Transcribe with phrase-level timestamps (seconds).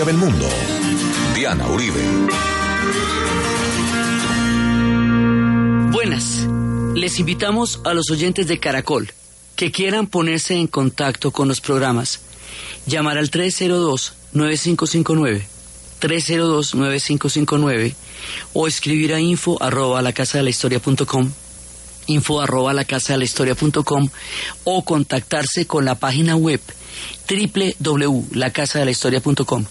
[0.00, 0.48] historia del mundo.
[1.34, 2.00] Diana Uribe.
[5.92, 6.46] Buenas.
[6.94, 9.12] Les invitamos a los oyentes de Caracol
[9.56, 12.20] que quieran ponerse en contacto con los programas.
[12.86, 15.42] Llamar al 302-9559.
[16.00, 17.94] 302-9559
[18.54, 21.30] o escribir a info arroba la casa de la historia punto com
[22.06, 24.08] info arroba la casa de la historia punto com
[24.64, 26.62] o contactarse con la página web
[27.28, 29.66] www.lacasadelahistoria.com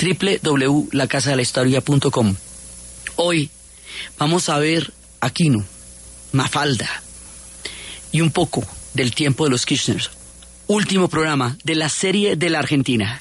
[0.00, 2.34] www.lacasadelahistoria.com
[3.16, 3.50] Hoy
[4.18, 5.66] vamos a ver Aquino,
[6.32, 6.88] Mafalda
[8.12, 10.10] y un poco del tiempo de los Kirchners.
[10.66, 13.18] Último programa de la serie de la Argentina.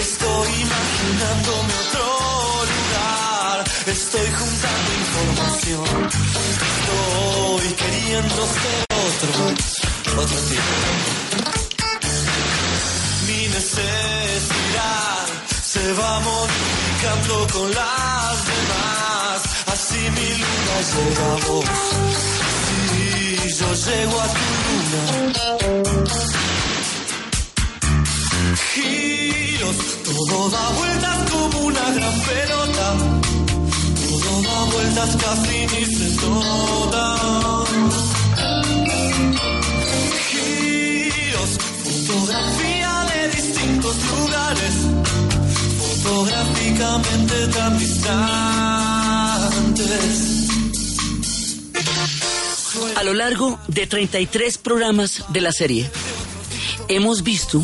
[0.00, 2.06] Estoy imaginándome otro
[2.72, 3.64] lugar.
[3.86, 6.10] Estoy juntando información.
[6.70, 9.89] Estoy queriendo ser otro,
[13.26, 15.26] Mi necesidad
[15.64, 19.42] se va modificando con las demás.
[19.72, 21.64] Así mi luna llega a vos.
[22.66, 24.46] Si yo llego a tu
[24.90, 25.04] luna.
[28.74, 32.86] Giros, todo da vueltas como una gran pelota.
[34.08, 37.04] Todo da vueltas casi ni se nota.
[52.96, 55.90] A lo largo de 33 programas de la serie,
[56.88, 57.62] hemos visto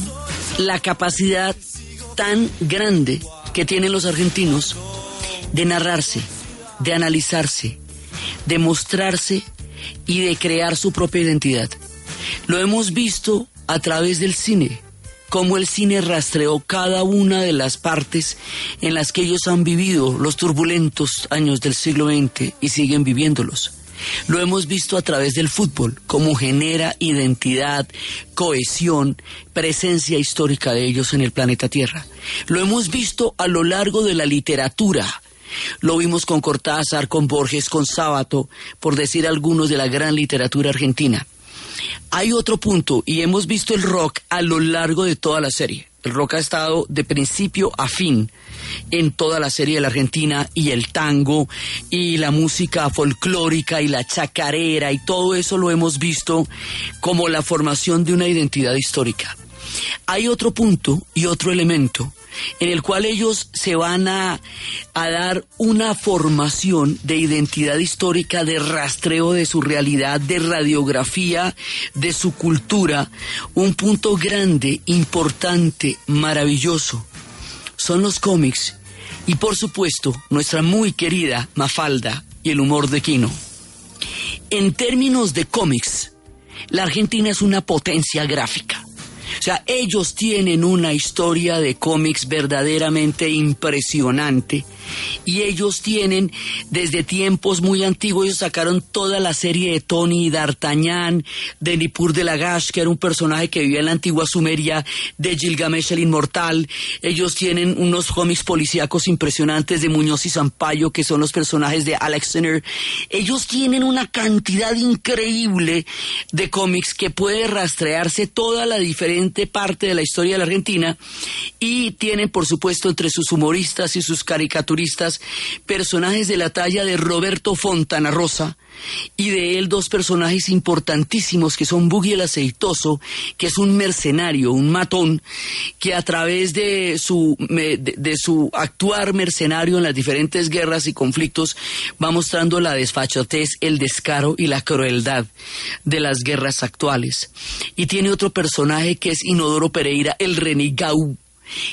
[0.59, 1.55] la capacidad
[2.15, 3.21] tan grande
[3.53, 4.77] que tienen los argentinos
[5.53, 6.21] de narrarse,
[6.79, 7.79] de analizarse,
[8.47, 9.43] de mostrarse
[10.07, 11.71] y de crear su propia identidad.
[12.47, 14.81] Lo hemos visto a través del cine,
[15.29, 18.37] cómo el cine rastreó cada una de las partes
[18.81, 23.73] en las que ellos han vivido los turbulentos años del siglo XX y siguen viviéndolos.
[24.29, 27.89] Lo hemos visto a través del fútbol, cómo genera identidad,
[28.35, 29.17] cohesión,
[29.53, 32.07] presencia histórica de ellos en el planeta Tierra.
[32.47, 35.23] Lo hemos visto a lo largo de la literatura.
[35.81, 38.49] Lo vimos con Cortázar, con Borges, con Sábato,
[38.81, 41.27] por decir algunos de la gran literatura argentina.
[42.11, 45.89] Hay otro punto, y hemos visto el rock a lo largo de toda la serie.
[46.03, 48.31] El rock ha estado de principio a fin
[48.93, 51.49] en toda la serie de la Argentina y el tango
[51.91, 56.47] y la música folclórica y la chacarera y todo eso lo hemos visto
[57.01, 59.37] como la formación de una identidad histórica.
[60.07, 62.13] Hay otro punto y otro elemento
[62.61, 64.41] en el cual ellos se van a,
[64.95, 71.55] dar una formación de identidad histórica, de rastreo de su realidad, de radiografía
[71.95, 73.11] de su cultura,
[73.55, 77.05] un punto grande, importante, maravilloso.
[77.77, 78.77] Son los cómics
[79.27, 83.31] y por supuesto nuestra muy querida Mafalda y el humor de Quino.
[84.51, 86.13] En términos de cómics,
[86.69, 88.86] la Argentina es una potencia gráfica.
[89.39, 94.65] O sea, ellos tienen una historia de cómics verdaderamente impresionante
[95.25, 96.33] y ellos tienen
[96.71, 101.25] desde tiempos muy antiguos, ellos sacaron toda la serie de Tony D'Artagnan,
[101.61, 104.85] de Nippur de Lagash, que era un personaje que vivía en la antigua Sumeria,
[105.19, 106.69] de Gilgamesh el Inmortal,
[107.03, 111.97] ellos tienen unos cómics policíacos impresionantes de Muñoz y Zampayo, que son los personajes de
[111.97, 112.63] Alex Sinner,
[113.11, 115.87] ellos tienen una cantidad increíble
[116.33, 120.97] de cómics que puede rastrearse toda la diferente parte de la historia de la Argentina
[121.59, 124.76] y tienen por supuesto entre sus humoristas y sus caricaturas
[125.67, 128.57] personajes de la talla de Roberto Fontana Rosa
[129.17, 133.01] y de él dos personajes importantísimos que son Buggy el Aceitoso,
[133.37, 135.23] que es un mercenario, un matón,
[135.79, 141.57] que a través de su, de, su actuar mercenario en las diferentes guerras y conflictos
[142.03, 145.27] va mostrando la desfachatez, el descaro y la crueldad
[145.85, 147.31] de las guerras actuales.
[147.77, 151.17] Y tiene otro personaje que es Inodoro Pereira, el renegado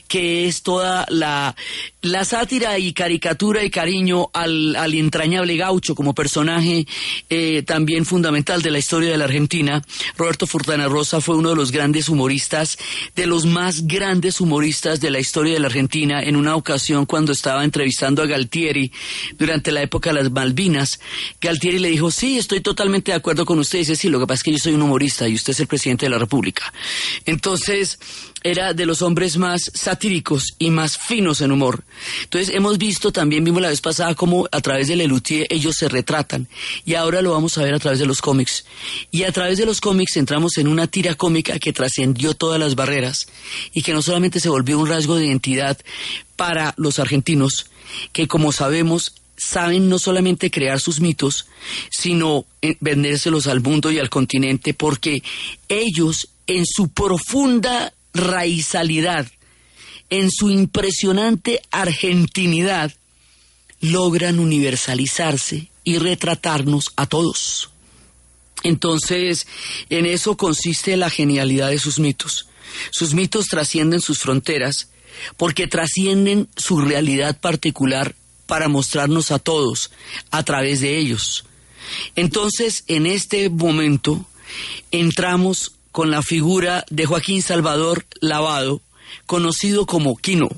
[0.07, 1.55] que es toda la
[2.03, 6.85] la sátira y caricatura y cariño al, al entrañable gaucho como personaje
[7.29, 9.81] eh, también fundamental de la historia de la Argentina,
[10.17, 12.77] Roberto Fortana Rosa fue uno de los grandes humoristas,
[13.15, 16.21] de los más grandes humoristas de la historia de la Argentina.
[16.21, 18.91] En una ocasión, cuando estaba entrevistando a Galtieri
[19.37, 20.99] durante la época de las Malvinas,
[21.39, 23.79] Galtieri le dijo, sí, estoy totalmente de acuerdo con usted.
[23.79, 25.67] dice, sí, lo que pasa es que yo soy un humorista y usted es el
[25.67, 26.73] presidente de la República.
[27.25, 27.97] Entonces,
[28.43, 31.83] era de los hombres más satíricos y más finos en humor.
[32.23, 35.89] Entonces hemos visto, también vimos la vez pasada cómo a través de Lelutier ellos se
[35.89, 36.47] retratan
[36.85, 38.65] y ahora lo vamos a ver a través de los cómics.
[39.11, 42.75] Y a través de los cómics entramos en una tira cómica que trascendió todas las
[42.75, 43.27] barreras
[43.73, 45.77] y que no solamente se volvió un rasgo de identidad
[46.35, 47.67] para los argentinos,
[48.11, 51.47] que como sabemos saben no solamente crear sus mitos,
[51.89, 55.23] sino eh, vendérselos al mundo y al continente, porque
[55.67, 59.27] ellos en su profunda raizalidad,
[60.13, 62.93] en su impresionante argentinidad,
[63.81, 67.71] logran universalizarse y retratarnos a todos.
[68.61, 69.47] Entonces,
[69.89, 72.47] en eso consiste la genialidad de sus mitos.
[72.91, 74.89] Sus mitos trascienden sus fronteras
[75.35, 78.13] porque trascienden su realidad particular
[78.45, 79.89] para mostrarnos a todos
[80.29, 81.43] a través de ellos.
[82.15, 84.27] Entonces, en este momento,
[84.91, 88.79] entramos con la figura de Joaquín Salvador Lavado,
[89.25, 90.49] conocido como Quino.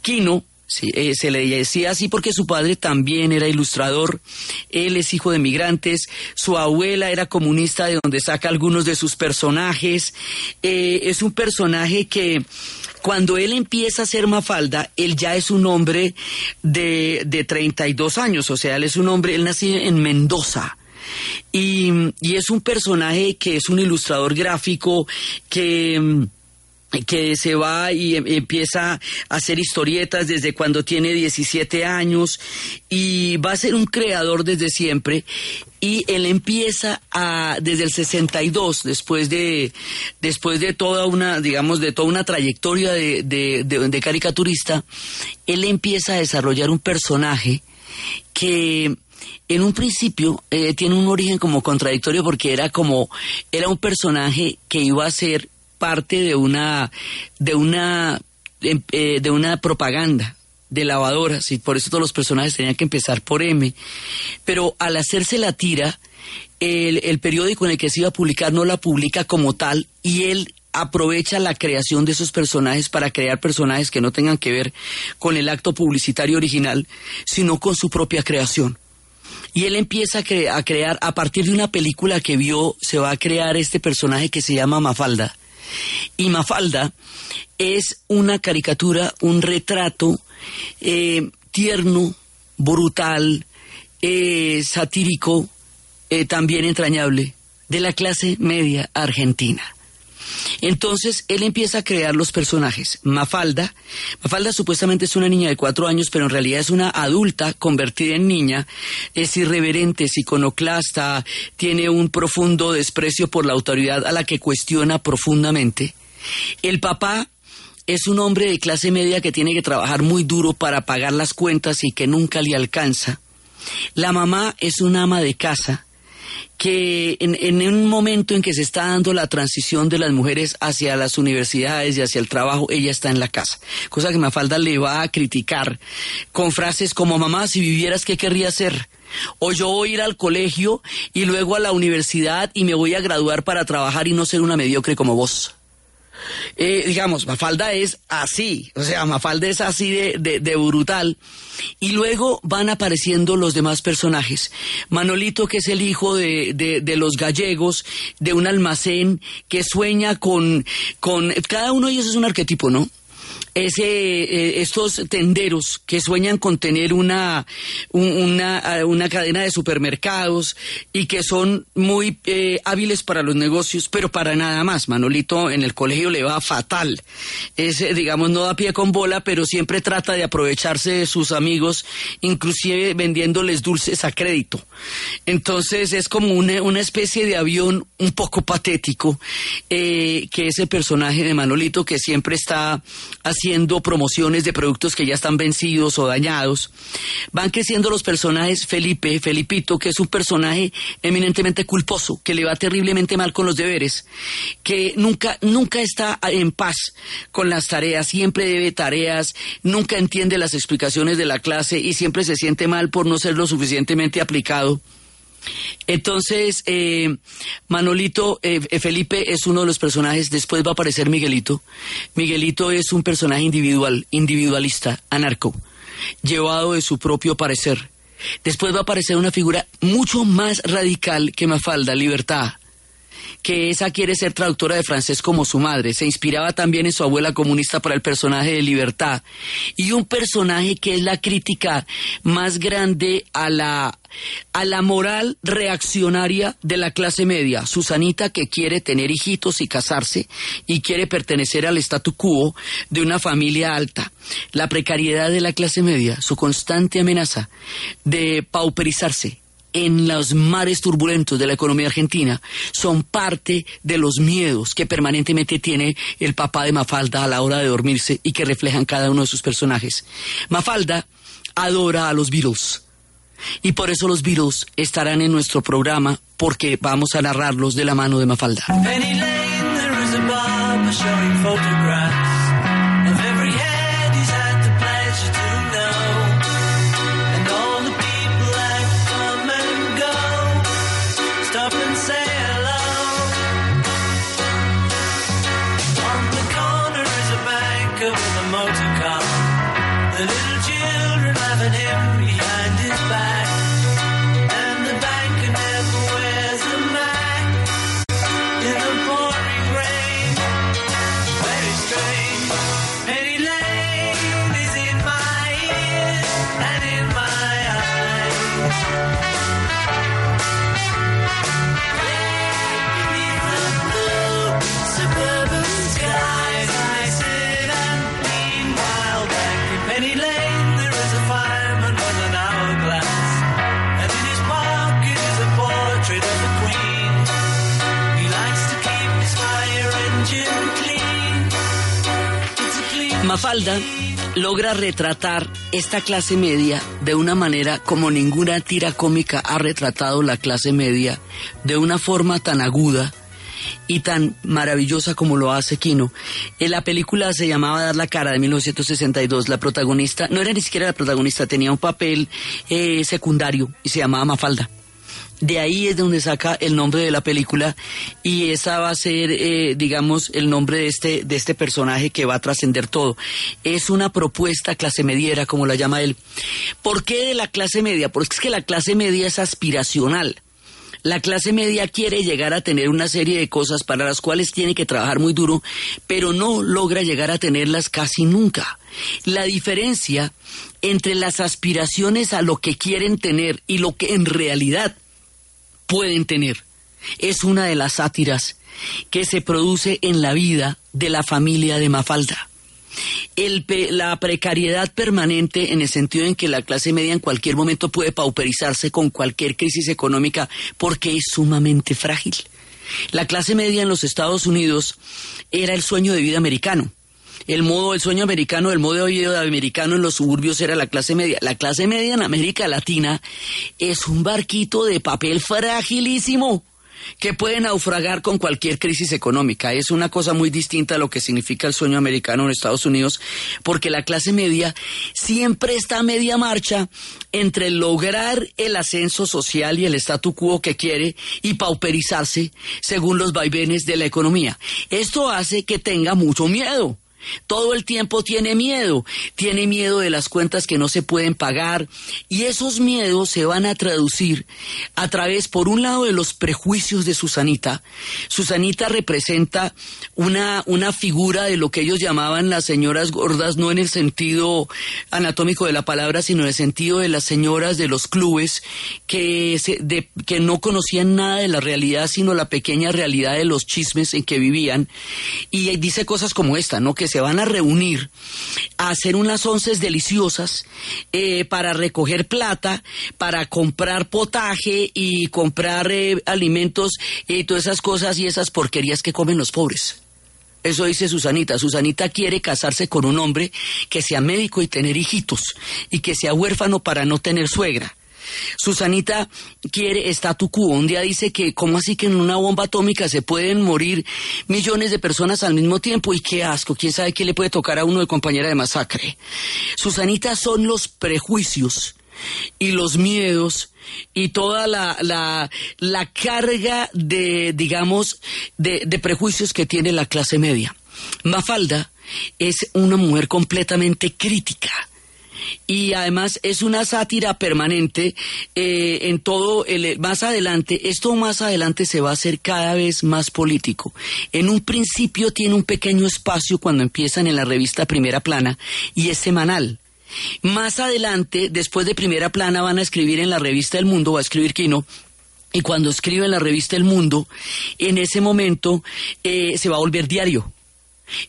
[0.00, 0.44] Quino
[0.94, 4.20] eh, se le decía así porque su padre también era ilustrador,
[4.70, 9.14] él es hijo de migrantes, su abuela era comunista de donde saca algunos de sus
[9.14, 10.14] personajes,
[10.62, 12.42] eh, es un personaje que
[13.02, 16.14] cuando él empieza a ser Mafalda, él ya es un hombre
[16.62, 20.78] de, de 32 años, o sea, él es un hombre, él nació en Mendoza,
[21.50, 25.06] y, es un personaje que es un ilustrador gráfico
[25.48, 26.26] que
[27.00, 29.00] que se va y em, empieza a
[29.36, 32.38] hacer historietas desde cuando tiene 17 años
[32.88, 35.24] y va a ser un creador desde siempre.
[35.80, 39.72] Y él empieza a desde el 62 después de
[40.20, 44.84] después de toda una digamos de toda una trayectoria de, de caricaturista
[45.46, 47.62] él empieza a desarrollar un personaje
[48.32, 48.96] que
[49.48, 53.08] en un principio eh, tiene un origen como contradictorio porque era como
[53.50, 55.48] era un personaje que iba a ser
[55.82, 56.92] parte de una
[57.40, 58.20] de una
[58.60, 60.36] em, eh, de una propaganda
[60.70, 63.74] de lavadoras y por eso todos los personajes tenían que empezar por M
[64.44, 65.98] pero al hacerse la tira
[66.60, 69.88] el, el periódico en el que se iba a publicar no la publica como tal
[70.04, 74.52] y él aprovecha la creación de esos personajes para crear personajes que no tengan que
[74.52, 74.72] ver
[75.18, 76.86] con el acto publicitario original,
[77.26, 78.78] sino con su propia creación.
[79.54, 83.16] Y él empieza a, crear, a partir de una película que vio, se va a
[83.18, 85.36] crear este personaje que se llama Mafalda.
[86.16, 86.92] Y Mafalda
[87.58, 90.20] es una caricatura, un retrato
[90.80, 92.14] eh, tierno,
[92.56, 93.46] brutal,
[94.00, 95.48] eh, satírico,
[96.10, 97.34] eh, también entrañable,
[97.68, 99.62] de la clase media argentina.
[100.62, 103.00] Entonces él empieza a crear los personajes.
[103.02, 103.74] Mafalda,
[104.22, 108.14] Mafalda supuestamente es una niña de cuatro años, pero en realidad es una adulta convertida
[108.14, 108.68] en niña,
[109.12, 111.24] es irreverente, es iconoclasta,
[111.56, 115.96] tiene un profundo desprecio por la autoridad a la que cuestiona profundamente.
[116.62, 117.28] El papá
[117.88, 121.34] es un hombre de clase media que tiene que trabajar muy duro para pagar las
[121.34, 123.20] cuentas y que nunca le alcanza.
[123.94, 125.86] La mamá es una ama de casa
[126.56, 130.96] que en, un momento en que se está dando la transición de las mujeres hacia
[130.96, 133.58] las universidades y hacia el trabajo, ella está en la casa.
[133.88, 135.80] Cosa que Mafalda le va a criticar
[136.30, 138.88] con frases como, mamá, si vivieras, ¿qué querría hacer?
[139.38, 142.94] O yo voy a ir al colegio y luego a la universidad y me voy
[142.94, 145.54] a graduar para trabajar y no ser una mediocre como vos.
[146.56, 151.16] Eh, digamos, Mafalda es así, o sea, Mafalda es así de, de, brutal.
[151.80, 154.52] Y luego van apareciendo los demás personajes.
[154.88, 157.84] Manolito, que es el hijo de, de, los gallegos,
[158.20, 160.64] de un almacén, que sueña con,
[161.00, 161.32] con...
[161.48, 162.88] Cada uno de ellos es un arquetipo, ¿no?
[163.54, 167.46] Ese, eh, estos tenderos que sueñan con tener una,
[167.90, 170.56] una, una, cadena de supermercados
[170.92, 174.88] y que son muy eh, hábiles para los negocios, pero para nada más.
[174.88, 177.02] Manolito en el colegio le va fatal.
[177.56, 181.30] Es, eh, digamos, no da pie con bola, pero siempre trata de aprovecharse de sus
[181.32, 181.84] amigos,
[182.22, 184.64] inclusive vendiéndoles dulces a crédito.
[185.26, 189.20] Entonces es como una, una especie de avión un poco patético,
[189.68, 192.82] que ese personaje de Manolito que siempre está
[193.22, 196.70] haciendo haciendo promociones de productos que ya están vencidos o dañados.
[197.32, 200.72] Van creciendo los personajes Felipe, Felipito, que es un personaje
[201.02, 204.06] eminentemente culposo, que le va terriblemente mal con los deberes,
[204.62, 206.76] que nunca, nunca está en paz
[207.32, 209.34] con las tareas, siempre debe tareas,
[209.64, 213.34] nunca entiende las explicaciones de la clase y siempre se siente mal por no ser
[213.34, 214.80] lo suficientemente aplicado.
[215.86, 217.16] Entonces, eh,
[217.68, 221.62] Manolito, eh, eh, Felipe es uno de los personajes, después va a aparecer Miguelito.
[222.14, 225.54] Miguelito es un personaje individual, individualista, anarco,
[226.22, 227.90] llevado de su propio parecer.
[228.44, 232.52] Después va a aparecer una figura mucho más radical que Mafalda, Libertad,
[233.42, 235.94] que esa quiere ser traductora de francés como su madre.
[235.94, 239.22] Se inspiraba también en su abuela comunista para el personaje de Libertad.
[239.76, 241.86] Y un personaje que es la crítica
[242.22, 243.98] más grande a la
[244.52, 250.28] a la moral reaccionaria de la clase media, Susanita que quiere tener hijitos y casarse
[250.66, 252.54] y quiere pertenecer al statu quo
[252.90, 254.12] de una familia alta,
[254.52, 257.48] la precariedad de la clase media, su constante amenaza
[258.04, 259.38] de pauperizarse,
[259.72, 262.40] en los mares turbulentos de la economía argentina
[262.72, 267.58] son parte de los miedos que permanentemente tiene el papá de Mafalda a la hora
[267.58, 270.04] de dormirse y que reflejan cada uno de sus personajes.
[270.48, 271.06] Mafalda
[271.54, 272.82] adora a los Beatles
[273.62, 277.94] y por eso los Beatles estarán en nuestro programa porque vamos a narrarlos de la
[277.94, 278.64] mano de Mafalda.
[344.74, 350.72] Retratar esta clase media de una manera como ninguna tira cómica ha retratado la clase
[350.72, 351.18] media,
[351.64, 353.12] de una forma tan aguda
[353.86, 356.12] y tan maravillosa como lo hace Kino.
[356.58, 359.48] En la película se llamaba Dar la cara de 1962.
[359.48, 362.28] La protagonista, no era ni siquiera la protagonista, tenía un papel
[362.68, 364.68] eh, secundario y se llamaba Mafalda.
[365.42, 367.74] De ahí es donde saca el nombre de la película
[368.22, 372.26] y esa va a ser, eh, digamos, el nombre de este, de este personaje que
[372.26, 373.16] va a trascender todo.
[373.64, 376.14] Es una propuesta clase mediera, como la llama él.
[376.80, 378.08] ¿Por qué de la clase media?
[378.08, 380.40] Porque es que la clase media es aspiracional.
[381.02, 384.76] La clase media quiere llegar a tener una serie de cosas para las cuales tiene
[384.76, 385.60] que trabajar muy duro,
[386.06, 388.78] pero no logra llegar a tenerlas casi nunca.
[389.24, 390.32] La diferencia
[390.82, 394.94] entre las aspiraciones a lo que quieren tener y lo que en realidad
[395.92, 396.64] pueden tener.
[397.18, 398.56] Es una de las sátiras
[399.10, 402.48] que se produce en la vida de la familia de Mafalda.
[403.36, 407.90] El, la precariedad permanente en el sentido en que la clase media en cualquier momento
[407.90, 412.36] puede pauperizarse con cualquier crisis económica porque es sumamente frágil.
[413.10, 414.94] La clase media en los Estados Unidos
[415.50, 416.90] era el sueño de vida americano
[417.46, 420.86] el modo, el sueño americano, el modo de vida americano en los suburbios era la
[420.86, 421.38] clase media.
[421.40, 423.20] La clase media en América Latina
[423.78, 426.62] es un barquito de papel fragilísimo
[427.18, 429.72] que puede naufragar con cualquier crisis económica.
[429.72, 433.20] Es una cosa muy distinta a lo que significa el sueño americano en Estados Unidos,
[433.62, 434.74] porque la clase media
[435.12, 436.88] siempre está a media marcha
[437.32, 443.32] entre lograr el ascenso social y el statu quo que quiere y pauperizarse según los
[443.32, 444.58] vaivenes de la economía.
[444.90, 446.98] Esto hace que tenga mucho miedo
[447.46, 451.88] todo el tiempo tiene miedo, tiene miedo de las cuentas que no se pueden pagar
[452.28, 454.46] y esos miedos se van a traducir
[454.94, 457.82] a través, por un lado, de los prejuicios de Susanita.
[458.28, 459.74] Susanita representa
[460.14, 464.68] una, una figura de lo que ellos llamaban las señoras gordas, no en el sentido
[465.10, 468.62] anatómico de la palabra, sino en el sentido de las señoras de los clubes
[469.06, 469.60] que,
[470.26, 474.24] que no conocían nada de la realidad, sino la pequeña realidad de los chismes en
[474.24, 474.88] que vivían.
[475.50, 476.94] Y dice cosas como esta, ¿no?
[476.94, 478.08] Que se van a reunir
[478.78, 480.64] a hacer unas onces deliciosas
[481.12, 482.82] eh, para recoger plata,
[483.18, 486.92] para comprar potaje y comprar eh, alimentos
[487.28, 490.00] y todas esas cosas y esas porquerías que comen los pobres.
[490.62, 491.58] Eso dice Susanita.
[491.58, 493.52] Susanita quiere casarse con un hombre
[493.90, 495.42] que sea médico y tener hijitos
[495.90, 497.94] y que sea huérfano para no tener suegra.
[498.56, 499.28] Susanita
[499.70, 500.66] quiere statu quo.
[500.66, 504.04] Un día dice que, ¿cómo así que en una bomba atómica se pueden morir
[504.48, 506.14] millones de personas al mismo tiempo?
[506.14, 509.16] Y qué asco, quién sabe qué le puede tocar a uno de compañera de masacre.
[509.76, 511.96] Susanita son los prejuicios
[512.58, 513.70] y los miedos
[514.14, 518.20] y toda la, la, carga de, digamos,
[518.56, 520.74] de prejuicios que tiene la clase media.
[521.24, 521.90] Mafalda
[522.38, 524.70] es una mujer completamente crítica
[525.66, 528.14] y además es una sátira permanente
[528.54, 533.04] eh, en todo el más adelante esto más adelante se va a hacer cada vez
[533.04, 533.94] más político
[534.32, 538.58] en un principio tiene un pequeño espacio cuando empiezan en la revista Primera Plana
[538.94, 539.78] y es semanal
[540.42, 544.20] más adelante, después de primera plana, van a escribir en la revista El Mundo, va
[544.20, 544.84] a escribir Quino,
[545.52, 547.28] y cuando escribe en la revista El Mundo,
[547.78, 548.82] en ese momento
[549.22, 550.52] eh, se va a volver diario.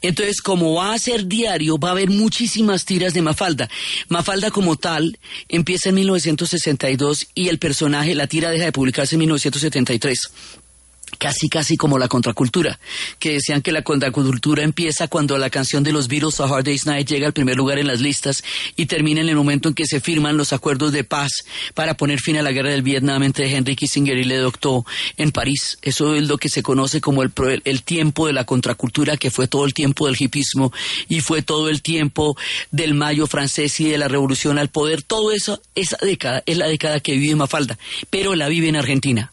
[0.01, 3.69] Entonces, como va a ser diario, va a haber muchísimas tiras de Mafalda.
[4.09, 5.17] Mafalda como tal
[5.49, 10.19] empieza en 1962 y el personaje, la tira deja de publicarse en 1973
[11.23, 12.77] casi casi como la contracultura,
[13.17, 16.85] que decían que la contracultura empieza cuando la canción de los Beatles A Hard Day's
[16.85, 18.43] Night llega al primer lugar en las listas
[18.75, 21.31] y termina en el momento en que se firman los acuerdos de paz
[21.75, 24.83] para poner fin a la guerra del Vietnam entre Henry Kissinger y Le Doctor
[25.15, 25.77] en París.
[25.81, 27.31] Eso es lo que se conoce como el,
[27.63, 30.73] el tiempo de la contracultura, que fue todo el tiempo del hipismo
[31.07, 32.35] y fue todo el tiempo
[32.71, 35.03] del mayo francés y de la revolución al poder.
[35.03, 39.32] Todo eso, esa década es la década que vive Mafalda, pero la vive en Argentina.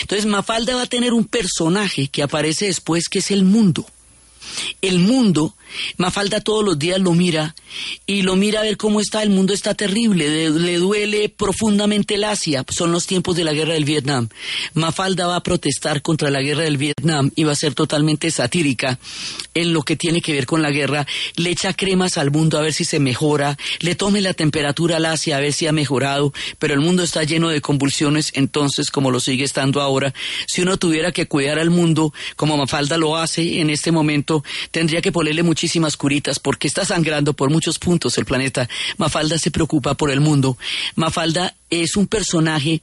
[0.00, 3.86] Entonces Mafalda va a tener un personaje que aparece después que es el mundo.
[4.82, 5.54] El mundo
[5.96, 7.54] Mafalda todos los días lo mira
[8.06, 12.24] y lo mira a ver cómo está, el mundo está terrible, le, duele profundamente el
[12.24, 14.28] Asia, son los tiempos de la guerra del Vietnam.
[14.74, 18.98] Mafalda va a protestar contra la guerra del Vietnam y va a ser totalmente satírica
[19.54, 22.62] en lo que tiene que ver con la guerra, le echa cremas al mundo a
[22.62, 26.32] ver si se mejora, le tome la temperatura al Asia a ver si ha mejorado,
[26.58, 30.14] pero el mundo está lleno de convulsiones, entonces como lo sigue estando ahora,
[30.46, 34.35] si uno tuviera que cuidar al mundo como Mafalda lo hace en este momento,
[34.70, 38.68] tendría que ponerle muchísimas curitas porque está sangrando por muchos puntos el planeta.
[38.96, 40.56] Mafalda se preocupa por el mundo.
[40.94, 42.80] Mafalda es un personaje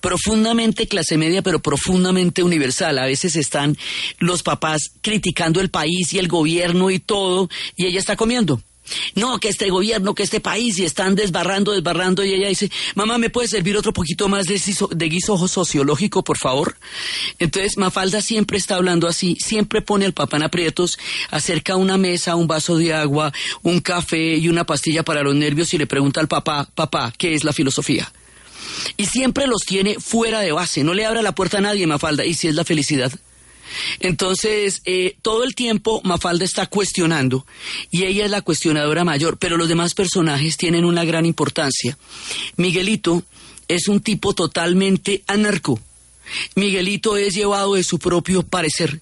[0.00, 2.98] profundamente clase media, pero profundamente universal.
[2.98, 3.76] A veces están
[4.18, 8.62] los papás criticando el país y el gobierno y todo, y ella está comiendo.
[9.14, 13.18] No, que este gobierno, que este país, y están desbarrando, desbarrando, y ella dice, mamá,
[13.18, 16.76] ¿me puede servir otro poquito más de, de guiso sociológico, por favor?
[17.38, 20.98] Entonces, Mafalda siempre está hablando así, siempre pone al papá en aprietos,
[21.30, 25.72] acerca una mesa, un vaso de agua, un café y una pastilla para los nervios
[25.74, 28.10] y le pregunta al papá, papá, ¿qué es la filosofía?
[28.96, 32.24] Y siempre los tiene fuera de base, no le abra la puerta a nadie, Mafalda,
[32.24, 33.12] ¿y si es la felicidad?
[34.00, 37.46] Entonces, eh, todo el tiempo Mafalda está cuestionando
[37.90, 41.96] y ella es la cuestionadora mayor, pero los demás personajes tienen una gran importancia.
[42.56, 43.22] Miguelito
[43.68, 45.80] es un tipo totalmente anarco.
[46.54, 49.00] Miguelito es llevado de su propio parecer.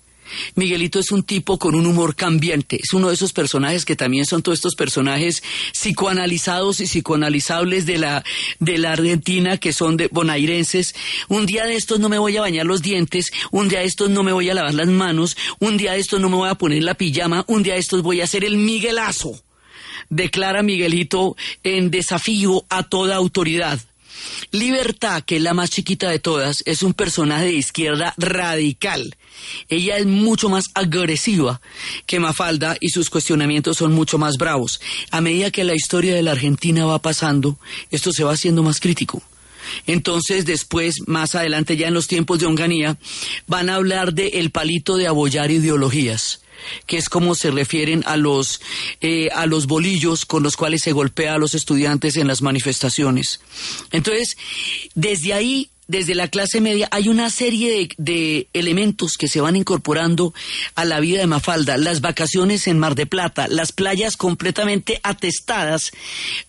[0.54, 4.26] Miguelito es un tipo con un humor cambiante, es uno de esos personajes que también
[4.26, 8.24] son todos estos personajes psicoanalizados y psicoanalizables de la,
[8.58, 10.94] de la Argentina que son de bonairenses.
[11.28, 14.10] Un día de estos no me voy a bañar los dientes, un día de estos
[14.10, 16.54] no me voy a lavar las manos, un día de estos no me voy a
[16.54, 19.40] poner la pijama, un día de estos voy a hacer el Miguelazo.
[20.10, 23.80] Declara Miguelito en desafío a toda autoridad.
[24.50, 29.16] Libertad, que es la más chiquita de todas, es un personaje de izquierda radical.
[29.68, 31.60] Ella es mucho más agresiva
[32.06, 34.80] que Mafalda y sus cuestionamientos son mucho más bravos.
[35.10, 37.58] A medida que la historia de la Argentina va pasando,
[37.90, 39.22] esto se va haciendo más crítico.
[39.86, 42.98] Entonces, después, más adelante, ya en los tiempos de Onganía,
[43.46, 46.40] van a hablar de el palito de abollar ideologías
[46.86, 48.60] que es como se refieren a los,
[49.00, 53.40] eh, a los bolillos con los cuales se golpea a los estudiantes en las manifestaciones.
[53.92, 54.36] Entonces,
[54.94, 60.34] desde ahí desde la clase media hay una serie de, elementos que se van incorporando
[60.74, 65.90] a la vida de Mafalda, las vacaciones en Mar de Plata, las playas completamente atestadas,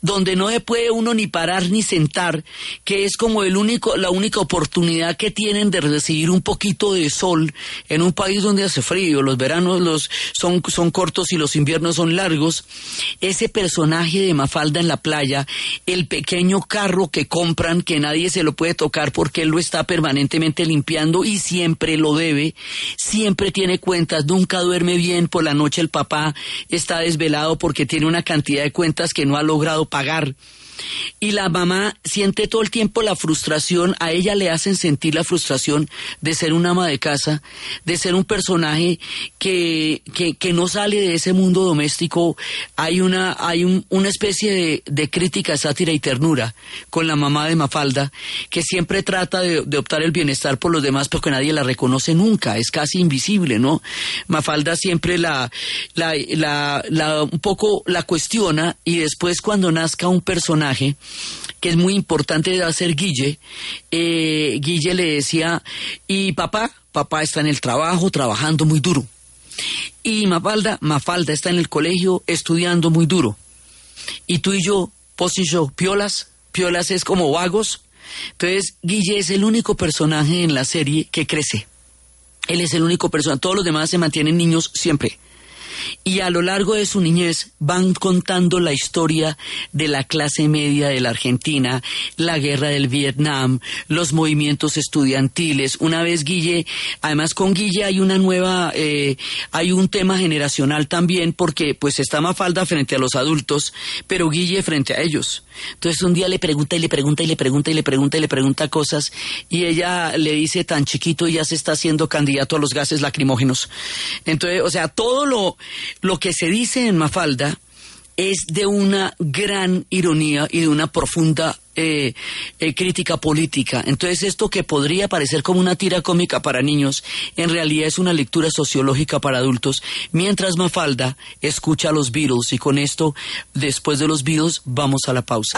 [0.02, 2.44] donde no se puede uno ni parar ni sentar,
[2.84, 7.10] que es como el único, la única oportunidad que tienen de recibir un poquito de
[7.10, 7.54] sol
[7.88, 11.96] en un país donde hace frío, los veranos los, son, son cortos y los inviernos
[11.96, 12.66] son largos.
[13.22, 15.48] Ese personaje de Mafalda en la playa,
[15.86, 19.60] el pequeño carro que compran que nadie se lo puede tocar por porque él lo
[19.60, 22.56] está permanentemente limpiando y siempre lo debe,
[22.98, 26.34] siempre tiene cuentas, nunca duerme bien, por la noche el papá
[26.68, 30.34] está desvelado porque tiene una cantidad de cuentas que no ha logrado pagar.
[31.20, 35.24] Y la mamá siente todo el tiempo la frustración, a ella le hacen sentir la
[35.24, 35.90] frustración
[36.22, 37.42] de ser una ama de casa,
[37.86, 39.00] de ser un personaje
[39.38, 42.38] que, que, que no sale de ese mundo doméstico.
[42.76, 46.54] Hay una, hay un, una especie de, crítica, sátira y ternura
[46.90, 48.12] con la mamá de Mafalda,
[48.50, 52.58] que siempre trata de, optar el bienestar por los demás, porque nadie la reconoce nunca,
[52.58, 53.82] es casi invisible, ¿no?
[54.28, 55.50] Mafalda siempre la,
[55.96, 61.94] la, la un poco la cuestiona y después cuando nazca un personaje, que es muy
[61.94, 63.40] importante de hacer Guille,
[63.92, 65.64] eh, Guille le decía,
[66.08, 69.06] y papá, papá está en el trabajo, trabajando muy duro.
[70.04, 73.38] Y Mafalda, Mafalda está en el colegio estudiando muy duro.
[74.26, 77.82] Y tú y yo, Pos y yo, piolas, piolas es como vagos.
[78.32, 81.68] Entonces, Guille es el único personaje en la serie que crece.
[82.48, 85.20] Él es el único personaje, todos los demás se mantienen niños siempre
[86.04, 89.38] y a lo largo de su niñez van contando la historia
[89.72, 91.82] de la clase media de la Argentina,
[92.18, 95.78] la guerra del Vietnam, los movimientos estudiantiles.
[95.80, 96.66] Una vez Guille,
[97.02, 99.18] además con Guille hay una nueva, eh,
[99.52, 103.74] hay un tema generacional también porque pues está Mafalda frente a los adultos,
[104.08, 105.44] pero Guille frente a ellos.
[105.74, 108.22] Entonces un día le pregunta y le pregunta y le pregunta y le pregunta y
[108.22, 109.12] le pregunta cosas
[109.50, 113.02] y ella le dice tan chiquito y ya se está haciendo candidato a los gases
[113.02, 113.70] lacrimógenos.
[114.26, 115.58] Entonces, o sea, todo lo,
[116.02, 117.60] lo que se dice en Mafalda
[118.20, 122.14] es de una gran ironía y de una profunda eh,
[122.60, 123.82] eh, crítica política.
[123.86, 127.06] Entonces esto que podría parecer como una tira cómica para niños,
[127.38, 132.58] en realidad es una lectura sociológica para adultos, mientras Mafalda escucha a los Beatles y
[132.58, 133.16] con esto,
[133.54, 135.58] después de los Beatles, vamos a la pausa.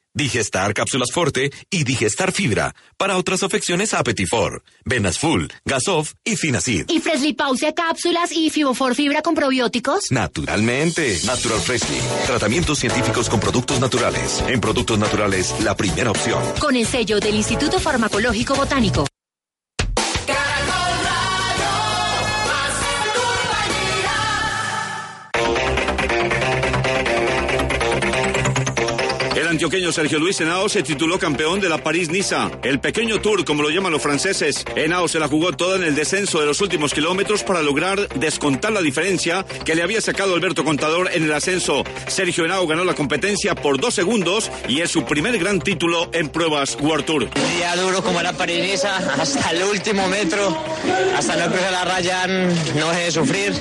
[0.13, 2.75] Digestar Cápsulas Forte y Digestar Fibra.
[2.97, 6.85] Para otras afecciones, Apetifor, Venas Full, Gasof y Finacid.
[6.89, 10.11] ¿Y Freshly Pause Cápsulas y Fibofor Fibra con probióticos?
[10.11, 11.19] Naturalmente.
[11.25, 11.99] Natural Freshly.
[12.27, 14.43] Tratamientos científicos con productos naturales.
[14.47, 16.43] En productos naturales, la primera opción.
[16.59, 19.05] Con el sello del Instituto Farmacológico Botánico.
[29.61, 33.69] Antioqueño Sergio Luis Henao se tituló campeón de la París-Niza, el pequeño tour, como lo
[33.69, 34.65] llaman los franceses.
[34.75, 38.71] Henao se la jugó toda en el descenso de los últimos kilómetros para lograr descontar
[38.71, 41.83] la diferencia que le había sacado Alberto Contador en el ascenso.
[42.07, 46.29] Sergio Henao ganó la competencia por dos segundos y es su primer gran título en
[46.29, 47.29] pruebas World Tour.
[47.55, 50.57] Día duro como la París-Niza, hasta el último metro,
[51.15, 53.53] hasta no cruzar la raya, no dejé de sufrir,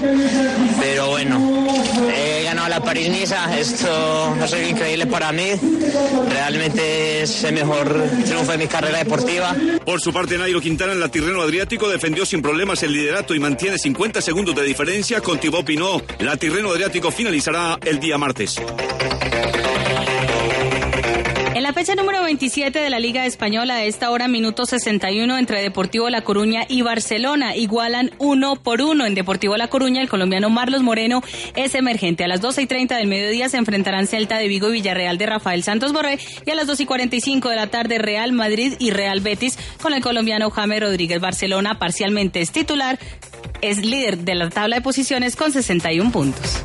[0.80, 1.68] pero bueno,
[2.10, 5.50] he ganado la París-Niza, esto no sé, increíble para mí
[6.29, 7.88] Realmente es el mejor
[8.24, 9.55] triunfo de mi carrera deportiva.
[9.85, 13.40] Por su parte, Nairo Quintana en la Tirreno Adriático defendió sin problemas el liderato y
[13.40, 16.22] mantiene 50 segundos de diferencia con Thibaut Pinot.
[16.22, 18.57] La Tirreno Adriático finalizará el día martes.
[21.70, 26.11] La fecha número 27 de la Liga Española, a esta hora, minuto 61, entre Deportivo
[26.11, 29.06] La Coruña y Barcelona, igualan uno por uno.
[29.06, 31.22] En Deportivo La Coruña, el colombiano Marlos Moreno
[31.54, 32.24] es emergente.
[32.24, 35.26] A las 12 y 30 del mediodía se enfrentarán Celta de Vigo y Villarreal de
[35.26, 38.90] Rafael Santos Borré, y a las 2 y 45 de la tarde, Real Madrid y
[38.90, 41.20] Real Betis con el colombiano Jaime Rodríguez.
[41.20, 42.98] Barcelona parcialmente es titular,
[43.61, 46.61] es líder de la tabla de posiciones con 61 puntos.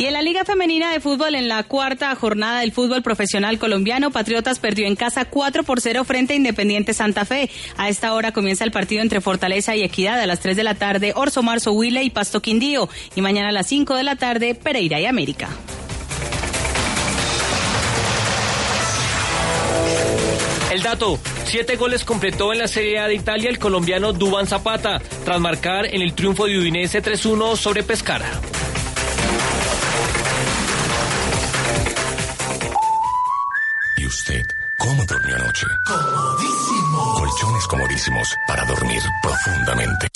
[0.00, 4.10] Y en la Liga Femenina de Fútbol, en la cuarta jornada del fútbol profesional colombiano,
[4.10, 7.50] Patriotas perdió en casa 4 por 0 frente a Independiente Santa Fe.
[7.76, 10.74] A esta hora comienza el partido entre Fortaleza y Equidad a las 3 de la
[10.74, 12.88] tarde, Orso Marzo Huile y Pasto Quindío.
[13.14, 15.50] Y mañana a las 5 de la tarde, Pereira y América.
[20.72, 25.02] El dato, siete goles completó en la Serie A de Italia el colombiano Duban Zapata,
[25.26, 28.40] tras marcar en el triunfo de Udinese 3-1 sobre Pescara.
[34.10, 34.44] Usted
[34.76, 35.66] cómo durmió anoche?
[35.86, 37.14] Comodísimo.
[37.14, 40.08] Colchones comodísimos para dormir profundamente.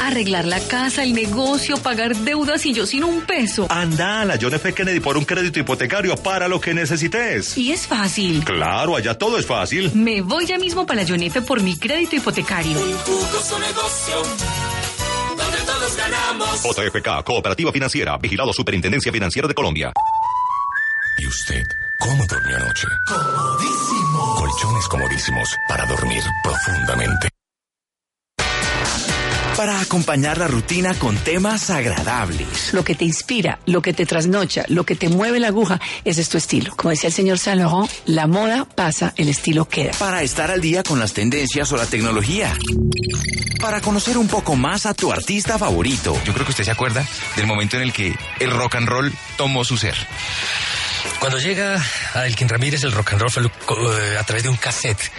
[0.00, 3.66] Arreglar la casa, el negocio, pagar deudas y yo sin un peso.
[3.68, 4.72] Anda a la John F.
[4.72, 7.58] Kennedy por un crédito hipotecario para lo que necesites.
[7.58, 8.44] Y es fácil.
[8.44, 9.90] Claro, allá todo es fácil.
[9.92, 11.42] Me voy ya mismo para la John F.
[11.42, 12.78] por mi crédito hipotecario.
[12.78, 14.22] Un jugoso negocio
[15.36, 16.62] donde todos ganamos.
[16.62, 19.92] JFK, Cooperativa Financiera, Vigilado Superintendencia Financiera de Colombia.
[21.18, 21.66] ¿Y usted
[22.02, 22.88] cómo durmió anoche?
[23.06, 24.34] Comodísimo.
[24.36, 27.28] Colchones comodísimos para dormir profundamente.
[29.56, 32.72] Para acompañar la rutina con temas agradables.
[32.72, 36.22] Lo que te inspira, lo que te trasnocha, lo que te mueve la aguja, ese
[36.22, 36.74] es tu estilo.
[36.74, 39.92] Como decía el señor Saint Laurent, la moda pasa, el estilo queda.
[39.98, 42.56] Para estar al día con las tendencias o la tecnología.
[43.60, 46.18] Para conocer un poco más a tu artista favorito.
[46.24, 49.12] Yo creo que usted se acuerda del momento en el que el rock and roll
[49.36, 49.94] tomó su ser.
[51.18, 51.80] Cuando llega
[52.14, 55.10] a Elkin Ramírez, el rock and roll eh, a través de un cassette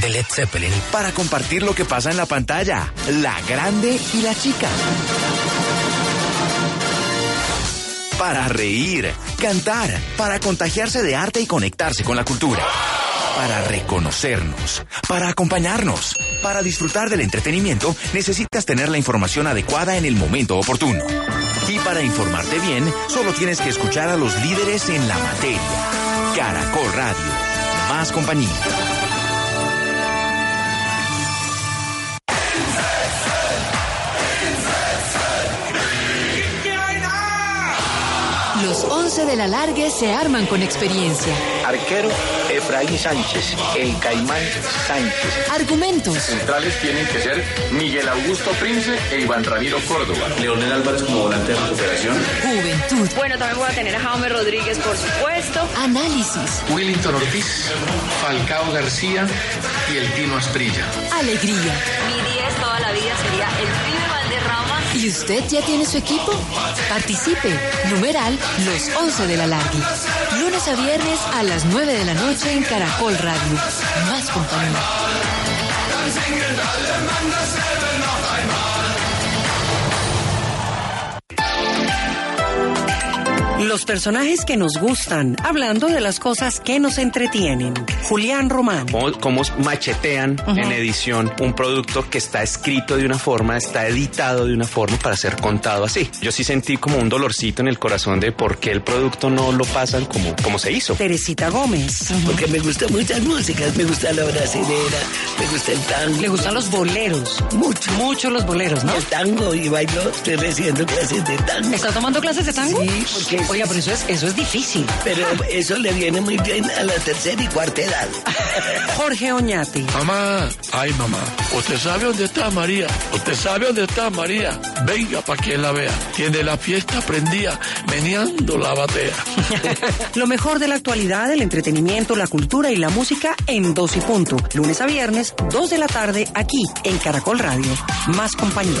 [0.00, 0.72] de Led Zeppelin.
[0.92, 4.68] Para compartir lo que pasa en la pantalla, la grande y la chica.
[8.18, 12.64] Para reír, cantar, para contagiarse de arte y conectarse con la cultura.
[13.36, 20.16] Para reconocernos, para acompañarnos, para disfrutar del entretenimiento, necesitas tener la información adecuada en el
[20.16, 21.04] momento oportuno.
[21.68, 25.60] Y para informarte bien, solo tienes que escuchar a los líderes en la materia.
[26.34, 27.26] Caracol Radio.
[27.90, 28.95] Más compañía.
[39.16, 41.32] Los 11 de la Largue se arman con experiencia.
[41.64, 42.10] Arquero,
[42.50, 44.42] Efraín Sánchez, el Caimán
[44.86, 45.48] Sánchez.
[45.54, 46.18] Argumentos.
[46.18, 50.28] Centrales tienen que ser Miguel Augusto Prince e Iván Ramiro Córdoba.
[50.38, 52.14] Leonel Álvarez como volante de recuperación.
[52.42, 53.08] Juventud.
[53.16, 55.66] Bueno, también voy a tener a Jaume Rodríguez, por supuesto.
[55.78, 56.62] Análisis.
[56.74, 57.70] Willington Ortiz,
[58.20, 59.26] Falcao García
[59.90, 60.84] y el Tino Asprilla.
[61.14, 61.72] Alegría.
[62.76, 64.80] Mi 10 toda la vida sería el pibe Valderrama.
[64.94, 66.32] ¿Y usted ya tiene su equipo?
[66.88, 67.58] Participe.
[67.90, 69.78] Numeral Los 11 de la Largue.
[70.40, 73.54] Lunes a viernes a las 9 de la noche en Caracol Radio.
[74.08, 74.80] Más compañía.
[83.76, 87.74] Los personajes que nos gustan, hablando de las cosas que nos entretienen.
[88.04, 88.88] Julián Román.
[88.88, 90.58] Cómo, cómo machetean Ujú.
[90.58, 94.96] en edición un producto que está escrito de una forma, está editado de una forma
[94.98, 96.10] para ser contado así.
[96.22, 99.52] Yo sí sentí como un dolorcito en el corazón de por qué el producto no
[99.52, 100.94] lo pasan como, como se hizo.
[100.94, 102.14] Teresita Gómez.
[102.24, 104.98] Porque me gustan muchas músicas, me gusta la brasilera,
[105.38, 106.20] me gusta el tango.
[106.22, 107.44] Le gustan los boleros.
[107.52, 107.92] Mucho.
[107.98, 108.94] Mucho los boleros, ¿no?
[108.94, 111.74] El tango y bailo, estoy recibiendo clases de tango.
[111.74, 112.80] ¿Está tomando clases de tango?
[112.80, 113.44] Sí, porque...
[113.50, 114.86] Oiga, pero eso es, eso es difícil.
[115.04, 118.08] Pero eso le viene muy bien a la tercera y cuarta edad.
[118.96, 119.82] Jorge Oñate.
[119.94, 121.18] Mamá, ay mamá,
[121.56, 122.86] ¿usted sabe dónde está María?
[123.12, 124.58] ¿Usted sabe dónde está María?
[124.84, 125.92] Venga para que la vea.
[126.14, 127.58] Tiene la fiesta prendida,
[127.90, 129.14] meneando la batea.
[130.14, 134.00] Lo mejor de la actualidad, el entretenimiento, la cultura y la música en dos y
[134.00, 134.36] punto.
[134.54, 137.72] Lunes a viernes, dos de la tarde, aquí en Caracol Radio.
[138.08, 138.80] Más compañía.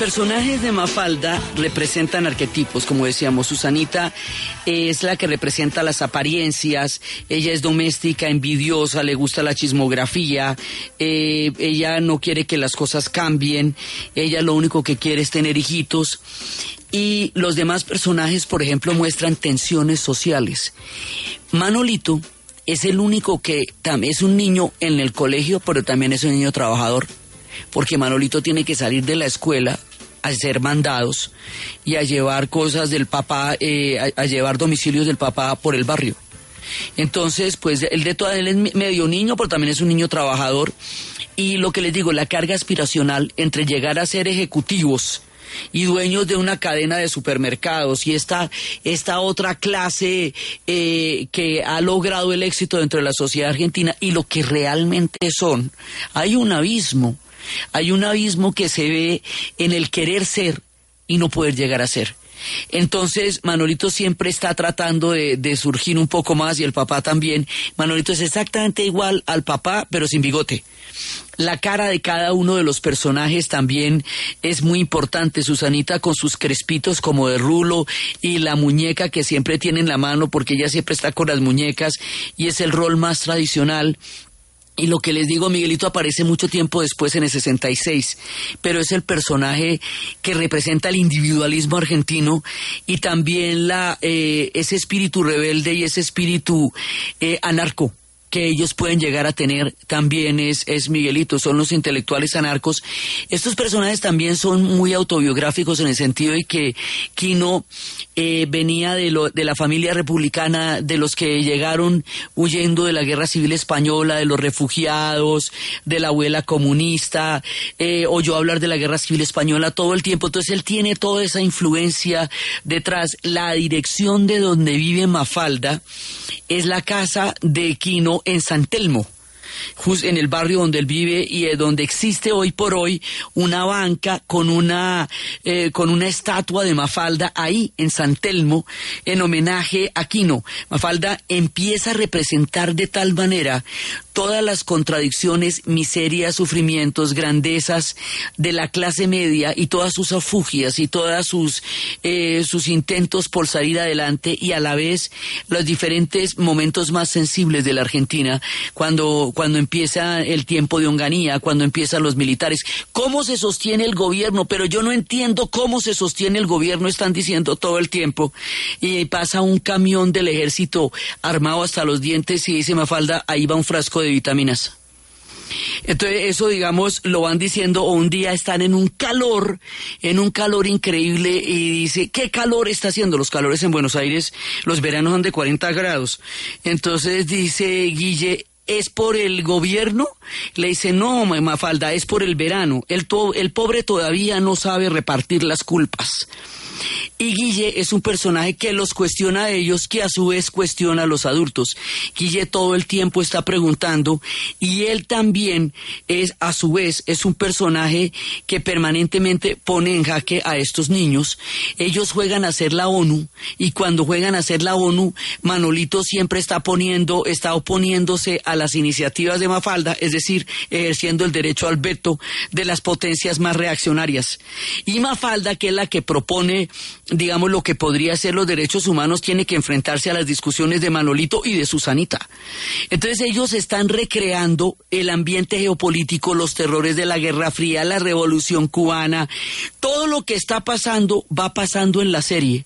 [0.00, 4.14] Personajes de Mafalda representan arquetipos, como decíamos, Susanita
[4.64, 10.56] es la que representa las apariencias, ella es doméstica, envidiosa, le gusta la chismografía,
[10.98, 13.76] eh, ella no quiere que las cosas cambien,
[14.14, 16.20] ella lo único que quiere es tener hijitos.
[16.90, 20.72] Y los demás personajes, por ejemplo, muestran tensiones sociales.
[21.52, 22.22] Manolito
[22.64, 26.52] es el único que es un niño en el colegio, pero también es un niño
[26.52, 27.06] trabajador
[27.70, 29.78] porque Manolito tiene que salir de la escuela
[30.22, 31.32] a hacer mandados
[31.84, 36.14] y a llevar cosas del papá, eh, a, llevar domicilios del papá por el barrio.
[36.96, 40.72] Entonces, pues él de toda él es medio niño, pero también es un niño trabajador.
[41.36, 45.22] Y lo que les digo, la carga aspiracional entre llegar a ser ejecutivos
[45.72, 48.50] y dueños de una cadena de supermercados y esta,
[48.84, 50.34] esta otra clase
[50.66, 55.28] eh, que ha logrado el éxito dentro de la sociedad argentina y lo que realmente
[55.30, 55.70] son,
[56.14, 57.16] hay un abismo,
[57.72, 59.22] hay un abismo que se ve
[59.58, 60.60] en el querer ser
[61.06, 62.14] y no poder llegar a ser.
[62.70, 67.46] Entonces, Manolito siempre está tratando de, surgir un poco más y el papá también.
[67.76, 70.64] Manolito es exactamente igual al papá, pero sin bigote.
[71.36, 74.04] La cara de cada uno de los personajes también
[74.42, 75.42] es muy importante.
[75.42, 77.86] Susanita con sus crespitos como de rulo
[78.20, 81.40] y la muñeca que siempre tiene en la mano porque ella siempre está con las
[81.40, 81.94] muñecas
[82.36, 83.98] y es el rol más tradicional
[84.80, 88.18] y lo que les digo, Miguelito aparece mucho tiempo después en el 66,
[88.60, 89.80] pero es el personaje
[90.22, 92.42] que representa el individualismo argentino
[92.86, 96.72] y también la, eh, ese espíritu rebelde y ese espíritu
[97.20, 97.92] eh, anarco
[98.30, 102.82] que ellos pueden llegar a tener también es, es Miguelito, son los intelectuales anarcos.
[103.28, 106.76] Estos personajes también son muy autobiográficos en el sentido de que
[107.14, 107.64] Quino
[108.16, 113.02] eh, venía de, lo, de la familia republicana, de los que llegaron huyendo de la
[113.02, 115.52] guerra civil española, de los refugiados,
[115.84, 117.42] de la abuela comunista,
[117.78, 120.28] eh, oyó hablar de la guerra civil española todo el tiempo.
[120.28, 122.30] Entonces él tiene toda esa influencia
[122.62, 123.16] detrás.
[123.22, 125.82] La dirección de donde vive Mafalda
[126.48, 129.06] es la casa de Quino en San Telmo
[130.02, 133.02] en el barrio donde él vive y donde existe hoy por hoy
[133.34, 135.08] una banca con una
[135.44, 138.66] eh, con una estatua de Mafalda ahí en San Telmo
[139.04, 140.44] en homenaje a Quino.
[140.68, 143.64] Mafalda empieza a representar de tal manera
[144.12, 147.96] todas las contradicciones, miserias, sufrimientos, grandezas
[148.36, 151.62] de la clase media y todas sus afugias y todas sus,
[152.02, 155.10] eh, sus intentos por salir adelante y a la vez
[155.48, 158.40] los diferentes momentos más sensibles de la Argentina
[158.74, 162.64] cuando, cuando empieza el tiempo de Onganía, cuando empiezan los militares.
[162.92, 164.44] ¿Cómo se sostiene el gobierno?
[164.44, 168.32] Pero yo no entiendo cómo se sostiene el gobierno, están diciendo todo el tiempo.
[168.80, 170.92] Y pasa un camión del ejército
[171.22, 174.76] armado hasta los dientes y dice Mafalda, ahí va un frasco de vitaminas.
[175.84, 179.58] Entonces eso, digamos, lo van diciendo o un día están en un calor,
[180.00, 183.18] en un calor increíble y dice, ¿qué calor está haciendo?
[183.18, 184.32] Los calores en Buenos Aires,
[184.64, 186.20] los veranos son de 40 grados.
[186.64, 190.06] Entonces dice Guille, ¿Es por el gobierno?
[190.54, 192.84] Le dice, no, Mafalda, es por el verano.
[192.86, 196.28] El, pobre todavía no sabe repartir las culpas.
[197.18, 201.02] Y Guille es un personaje que los cuestiona a ellos, que a su vez cuestiona
[201.02, 201.76] a los adultos.
[202.16, 204.22] Guille todo el tiempo está preguntando
[204.58, 205.74] y él también
[206.08, 208.12] es, a su vez, es un personaje
[208.46, 211.38] que permanentemente pone en jaque a estos niños.
[211.76, 216.38] Ellos juegan a ser la ONU y cuando juegan a ser la ONU, Manolito siempre
[216.40, 221.76] está poniendo, está oponiéndose a las iniciativas de Mafalda, es decir, ejerciendo el derecho al
[221.76, 222.20] veto
[222.52, 224.38] de las potencias más reaccionarias.
[224.84, 226.68] Y Mafalda, que es la que propone
[227.10, 230.90] digamos, lo que podría ser los derechos humanos, tiene que enfrentarse a las discusiones de
[230.90, 232.28] Manolito y de Susanita.
[232.88, 238.68] Entonces ellos están recreando el ambiente geopolítico, los terrores de la Guerra Fría, la Revolución
[238.68, 239.28] cubana,
[239.80, 242.64] todo lo que está pasando va pasando en la serie.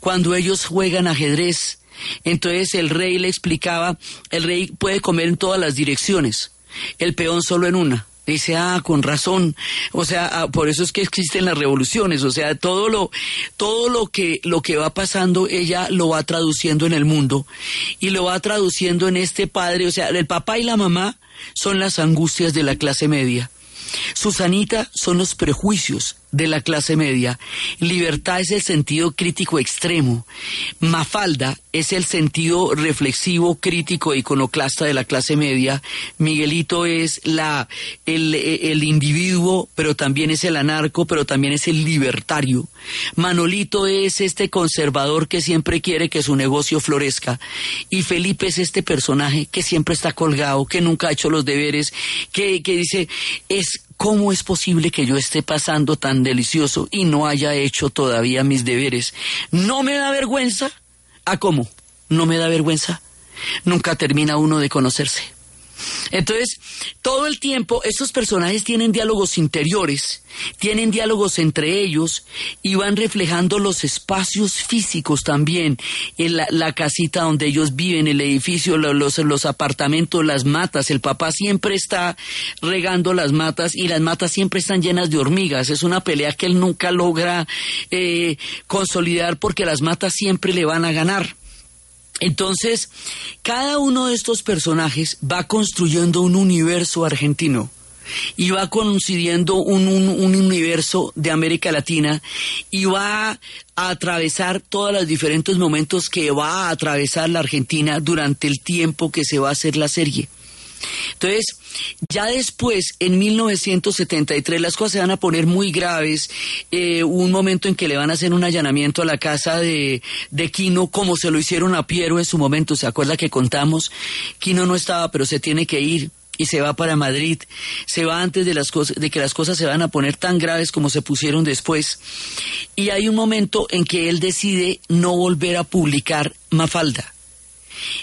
[0.00, 1.78] Cuando ellos juegan ajedrez,
[2.24, 3.98] entonces el rey le explicaba,
[4.30, 6.52] el rey puede comer en todas las direcciones,
[6.98, 8.06] el peón solo en una.
[8.26, 9.54] Dice, ah, con razón.
[9.92, 12.22] O sea, ah, por eso es que existen las revoluciones.
[12.22, 13.10] O sea, todo lo,
[13.58, 17.46] todo lo que, lo que va pasando, ella lo va traduciendo en el mundo
[18.00, 19.86] y lo va traduciendo en este padre.
[19.86, 21.18] O sea, el papá y la mamá
[21.54, 23.50] son las angustias de la clase media.
[24.14, 27.38] Susanita son los prejuicios de la clase media.
[27.78, 30.26] Libertad es el sentido crítico extremo.
[30.80, 35.82] Mafalda es el sentido reflexivo, crítico e iconoclasta de la clase media.
[36.18, 37.68] Miguelito es la,
[38.06, 42.66] el, el individuo, pero también es el anarco, pero también es el libertario.
[43.14, 47.38] Manolito es este conservador que siempre quiere que su negocio florezca.
[47.90, 51.92] Y Felipe es este personaje que siempre está colgado, que nunca ha hecho los deberes,
[52.32, 53.08] que, que dice,
[53.48, 58.44] es ¿Cómo es posible que yo esté pasando tan delicioso y no haya hecho todavía
[58.44, 59.14] mis deberes?
[59.50, 60.70] ¿No me da vergüenza?
[61.24, 61.68] ¿A cómo?
[62.08, 63.00] ¿No me da vergüenza?
[63.64, 65.33] Nunca termina uno de conocerse.
[66.10, 66.58] Entonces,
[67.02, 70.22] todo el tiempo estos personajes tienen diálogos interiores,
[70.58, 72.24] tienen diálogos entre ellos
[72.62, 75.78] y van reflejando los espacios físicos también,
[76.18, 80.90] en la, la casita donde ellos viven, el edificio, lo- los, los apartamentos, las matas.
[80.90, 82.16] El papá siempre está
[82.60, 85.70] regando las matas y las matas siempre están llenas de hormigas.
[85.70, 87.46] Es una pelea que él nunca logra
[87.90, 91.36] eh, consolidar porque las matas siempre le van a ganar.
[92.20, 92.90] Entonces,
[93.42, 97.70] cada uno de estos personajes va construyendo un universo argentino
[98.36, 102.22] y va coincidiendo un, un- un universo de América Latina
[102.70, 103.30] y va
[103.76, 109.10] a atravesar todos los diferentes momentos que va a atravesar la Argentina durante el tiempo
[109.10, 110.28] que se va a hacer la serie.
[111.12, 111.56] Entonces,
[112.08, 116.30] ya después, en 1973, las cosas se van a poner muy graves.
[116.70, 120.02] Eh, un momento en que le van a hacer un allanamiento a la casa de,
[120.30, 122.76] de Quino, como se lo hicieron a Piero en su momento.
[122.76, 123.90] ¿Se acuerda que contamos?
[124.38, 127.42] Quino no estaba, pero se tiene que ir y se va para Madrid.
[127.86, 130.38] Se va antes de, las cosas, de que las cosas se van a poner tan
[130.38, 131.98] graves como se pusieron después.
[132.76, 137.13] Y hay un momento en que él decide no volver a publicar Mafalda.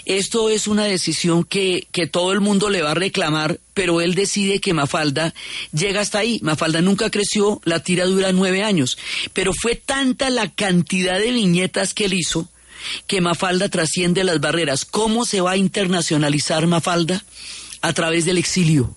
[0.04, 4.14] Esto es una decisión que, que todo el mundo le va a reclamar, pero él
[4.14, 5.34] decide que Mafalda
[5.72, 6.38] llega hasta ahí.
[6.42, 8.98] Mafalda nunca creció, la tira dura nueve años,
[9.32, 12.48] pero fue tanta la cantidad de viñetas que él hizo
[13.06, 14.84] que Mafalda trasciende las barreras.
[14.84, 17.24] ¿Cómo se va a internacionalizar Mafalda?
[17.80, 18.94] A través del exilio.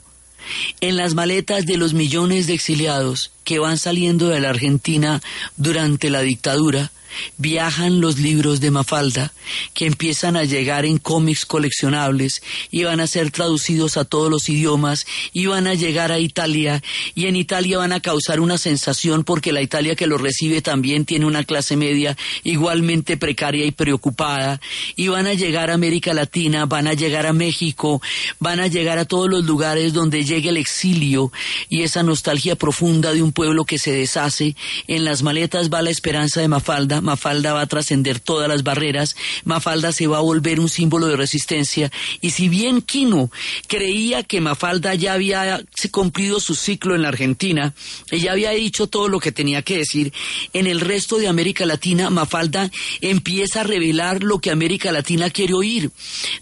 [0.80, 5.22] En las maletas de los millones de exiliados que van saliendo de la Argentina
[5.58, 6.92] durante la dictadura,
[7.38, 9.34] viajan los libros de Mafalda
[9.74, 12.42] que empiezan a llegar en cómics coleccionables
[12.72, 16.82] y van a ser traducidos a todos los idiomas y van a llegar a Italia.
[17.14, 21.06] Y en Italia van a causar una sensación porque la Italia que los recibe también
[21.06, 24.60] tiene una clase media igualmente precaria y preocupada.
[24.96, 28.02] Y van a llegar a América Latina, van a llegar a México,
[28.40, 31.32] van a llegar a todos los lugares donde llegue el exilio
[31.70, 34.56] y esa nostalgia profunda de un pueblo que se deshace.
[34.88, 39.16] En las maletas va la esperanza de Mafalda, Mafalda va a trascender todas las barreras,
[39.46, 43.32] Mafalda se va a volver un símbolo de resistencia y si bien Quino
[43.68, 47.74] creía que Mafalda ya había cumplido su ciclo en la Argentina,
[48.12, 50.12] ella había dicho todo lo que tenía que decir,
[50.54, 52.70] en el resto de América Latina Mafalda
[53.02, 55.92] empieza a revelar lo que América Latina quiere oír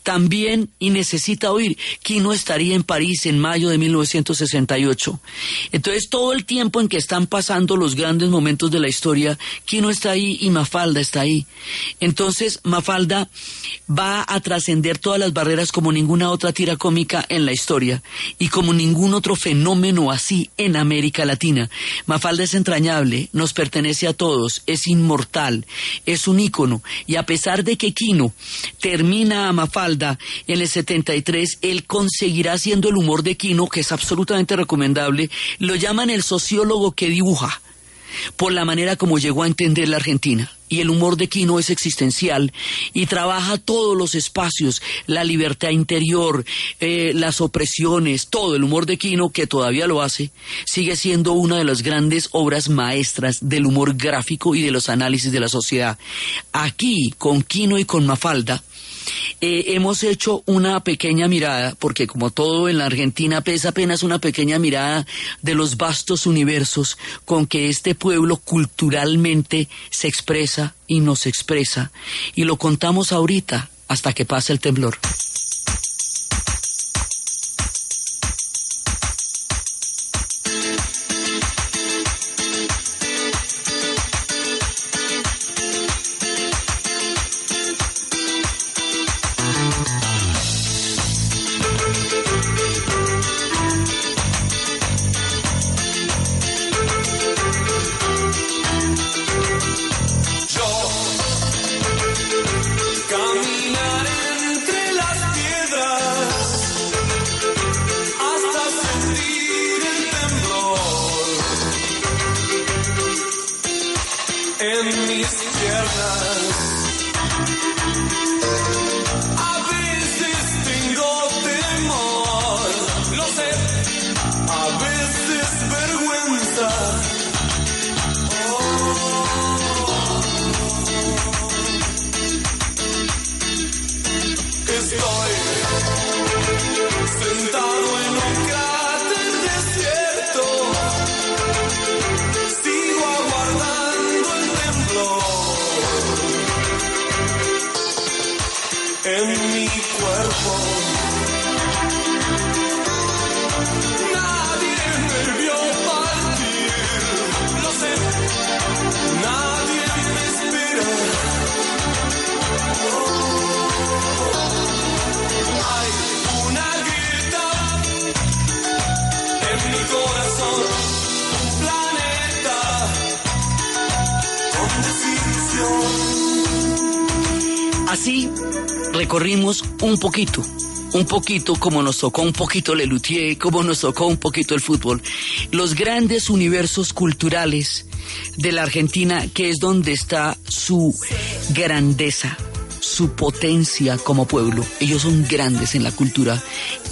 [0.03, 1.77] también y necesita oír.
[2.01, 5.19] Quino estaría en París en mayo de 1968.
[5.71, 9.89] Entonces todo el tiempo en que están pasando los grandes momentos de la historia, Quino
[9.89, 11.45] está ahí y Mafalda está ahí.
[11.99, 13.29] Entonces Mafalda
[13.89, 18.01] va a trascender todas las barreras como ninguna otra tira cómica en la historia
[18.39, 21.69] y como ningún otro fenómeno así en América Latina.
[22.05, 25.65] Mafalda es entrañable, nos pertenece a todos, es inmortal,
[26.05, 28.33] es un ícono y a pesar de que Quino
[28.79, 33.91] termina a Mafalda en el 73, él conseguirá siendo el humor de Quino, que es
[33.91, 35.29] absolutamente recomendable,
[35.59, 37.61] lo llaman el sociólogo que dibuja
[38.35, 40.51] por la manera como llegó a entender la Argentina.
[40.69, 42.51] Y el humor de Quino es existencial
[42.93, 46.43] y trabaja todos los espacios, la libertad interior,
[46.79, 50.31] eh, las opresiones, todo el humor de Quino, que todavía lo hace,
[50.65, 55.31] sigue siendo una de las grandes obras maestras del humor gráfico y de los análisis
[55.31, 55.99] de la sociedad.
[56.53, 58.63] Aquí, con Quino y con Mafalda,
[59.41, 64.19] eh, hemos hecho una pequeña mirada, porque como todo en la Argentina es apenas una
[64.19, 65.05] pequeña mirada
[65.41, 71.91] de los vastos universos con que este pueblo culturalmente se expresa y nos expresa,
[72.35, 74.97] y lo contamos ahorita hasta que pase el temblor.
[115.85, 116.83] us.
[179.03, 180.41] Recorrimos un poquito,
[180.93, 185.01] un poquito como nos tocó un poquito Lelutier, como nos tocó un poquito el fútbol,
[185.51, 187.85] los grandes universos culturales
[188.37, 190.97] de la Argentina, que es donde está su
[191.49, 192.37] grandeza,
[192.79, 194.65] su potencia como pueblo.
[194.79, 196.41] Ellos son grandes en la cultura,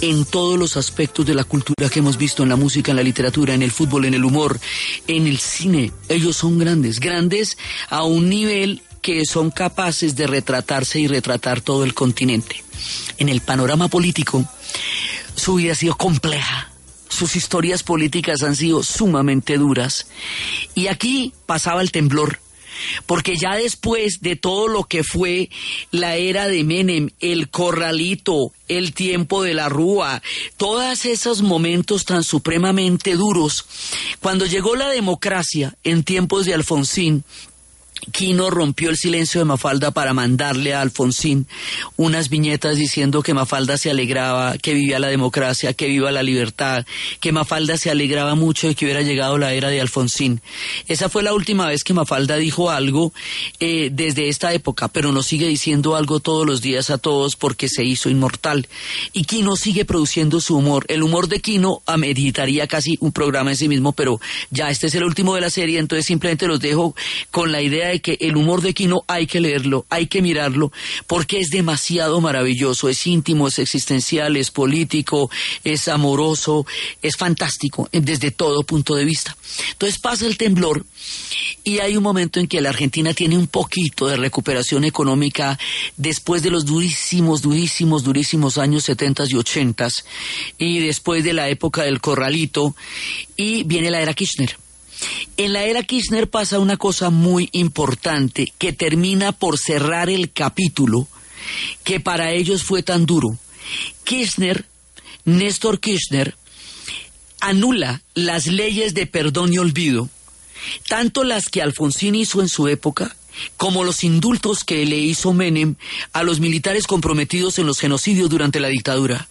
[0.02, 3.02] en todos los aspectos de la cultura que hemos visto en la música, en la
[3.02, 4.60] literatura, en el fútbol, en el humor,
[5.06, 5.92] en el cine.
[6.10, 7.56] Ellos son grandes, grandes
[7.88, 12.64] a un nivel que son capaces de retratarse y retratar todo el continente.
[13.18, 14.44] En el panorama político,
[15.34, 16.70] su vida ha sido compleja.
[17.08, 20.06] Sus historias políticas han sido sumamente duras.
[20.74, 22.38] Y aquí pasaba el temblor.
[23.06, 25.50] Porque ya después de todo lo que fue
[25.90, 30.22] la era de Menem, el corralito, el tiempo de la rúa,
[30.56, 33.66] todos esos momentos tan supremamente duros,
[34.20, 37.24] cuando llegó la democracia en tiempos de Alfonsín,
[38.10, 41.46] Quino rompió el silencio de Mafalda para mandarle a Alfonsín
[41.96, 46.84] unas viñetas diciendo que Mafalda se alegraba, que vivía la democracia, que viva la libertad,
[47.20, 50.40] que Mafalda se alegraba mucho de que hubiera llegado la era de Alfonsín.
[50.88, 53.12] Esa fue la última vez que Mafalda dijo algo
[53.60, 57.68] eh, desde esta época, pero nos sigue diciendo algo todos los días a todos porque
[57.68, 58.66] se hizo inmortal.
[59.12, 60.84] Y Quino sigue produciendo su humor.
[60.88, 64.94] El humor de Quino ameritaría casi un programa en sí mismo, pero ya este es
[64.96, 66.94] el último de la serie, entonces simplemente los dejo
[67.30, 70.72] con la idea de que el humor de Quino hay que leerlo, hay que mirarlo,
[71.06, 75.30] porque es demasiado maravilloso, es íntimo, es existencial, es político,
[75.64, 76.66] es amoroso,
[77.02, 79.36] es fantástico desde todo punto de vista.
[79.72, 80.84] Entonces pasa el temblor
[81.64, 85.58] y hay un momento en que la Argentina tiene un poquito de recuperación económica
[85.96, 89.88] después de los durísimos, durísimos, durísimos años 70 y 80
[90.58, 92.74] y después de la época del corralito
[93.36, 94.61] y viene la era Kirchner.
[95.36, 101.08] En la era Kirchner pasa una cosa muy importante que termina por cerrar el capítulo
[101.84, 103.36] que para ellos fue tan duro.
[104.04, 104.64] Kirchner,
[105.24, 106.36] Néstor Kirchner,
[107.40, 110.08] anula las leyes de perdón y olvido,
[110.88, 113.16] tanto las que Alfonsín hizo en su época,
[113.56, 115.74] como los indultos que le hizo Menem
[116.12, 119.28] a los militares comprometidos en los genocidios durante la dictadura.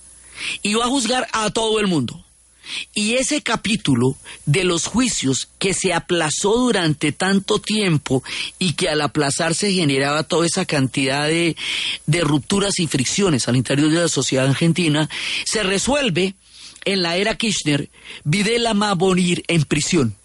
[0.61, 2.25] Y va a juzgar a todo el mundo.
[2.93, 8.23] Y ese capítulo de los juicios que se aplazó durante tanto tiempo
[8.59, 11.55] y que al aplazarse generaba toda esa cantidad de,
[12.05, 15.09] de rupturas y fricciones al interior de la sociedad argentina,
[15.45, 16.35] se resuelve
[16.85, 17.89] en la era Kirchner,
[18.23, 20.15] Videla va a morir en prisión.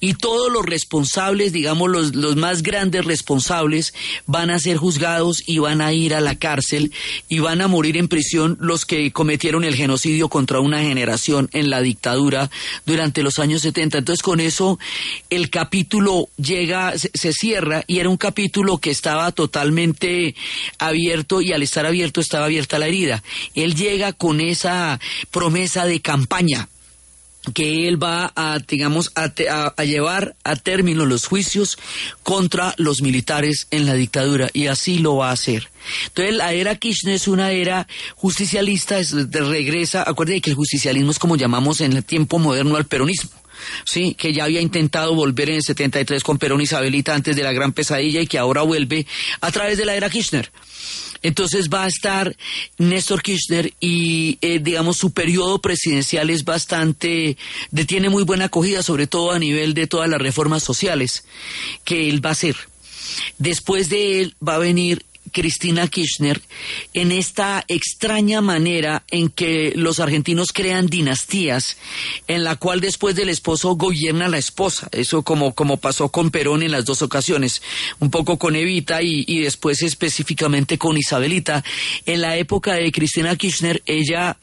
[0.00, 3.94] Y todos los responsables, digamos los, los más grandes responsables,
[4.26, 6.92] van a ser juzgados y van a ir a la cárcel
[7.28, 11.70] y van a morir en prisión los que cometieron el genocidio contra una generación en
[11.70, 12.50] la dictadura
[12.86, 13.98] durante los años 70.
[13.98, 14.78] Entonces con eso
[15.28, 20.34] el capítulo llega, se, se cierra y era un capítulo que estaba totalmente
[20.78, 23.22] abierto y al estar abierto estaba abierta la herida.
[23.54, 24.98] Él llega con esa
[25.30, 26.69] promesa de campaña
[27.54, 31.78] que él va a, digamos, a, te- a- llevar a término los juicios
[32.22, 35.68] contra los militares en la dictadura y así lo va a hacer.
[36.08, 41.18] Entonces la era Kirchner es una era justicialista, de regresa, acuérdense que el justicialismo es
[41.18, 43.30] como llamamos en el tiempo moderno al peronismo.
[43.84, 47.52] Sí, que ya había intentado volver en el 73 con Perón Isabelita antes de la
[47.52, 49.06] gran pesadilla y que ahora vuelve
[49.42, 50.50] a través de la era Kirchner.
[51.22, 52.36] Entonces va a estar
[52.78, 57.36] Néstor Kirchner y, eh, digamos, su periodo presidencial es bastante,
[57.70, 61.24] de, tiene muy buena acogida, sobre todo a nivel de todas las reformas sociales
[61.84, 62.56] que él va a hacer.
[63.38, 66.40] Después de él va a venir Cristina Kirchner
[66.94, 71.76] en esta extraña manera en que los argentinos crean dinastías,
[72.26, 74.88] en la cual después del esposo gobierna la esposa.
[74.92, 77.62] Eso como, como pasó con Perón en las dos ocasiones,
[77.98, 81.64] un poco con Evita y, y después específicamente con Isabelita.
[82.06, 84.36] En la época de Cristina Kirchner, ella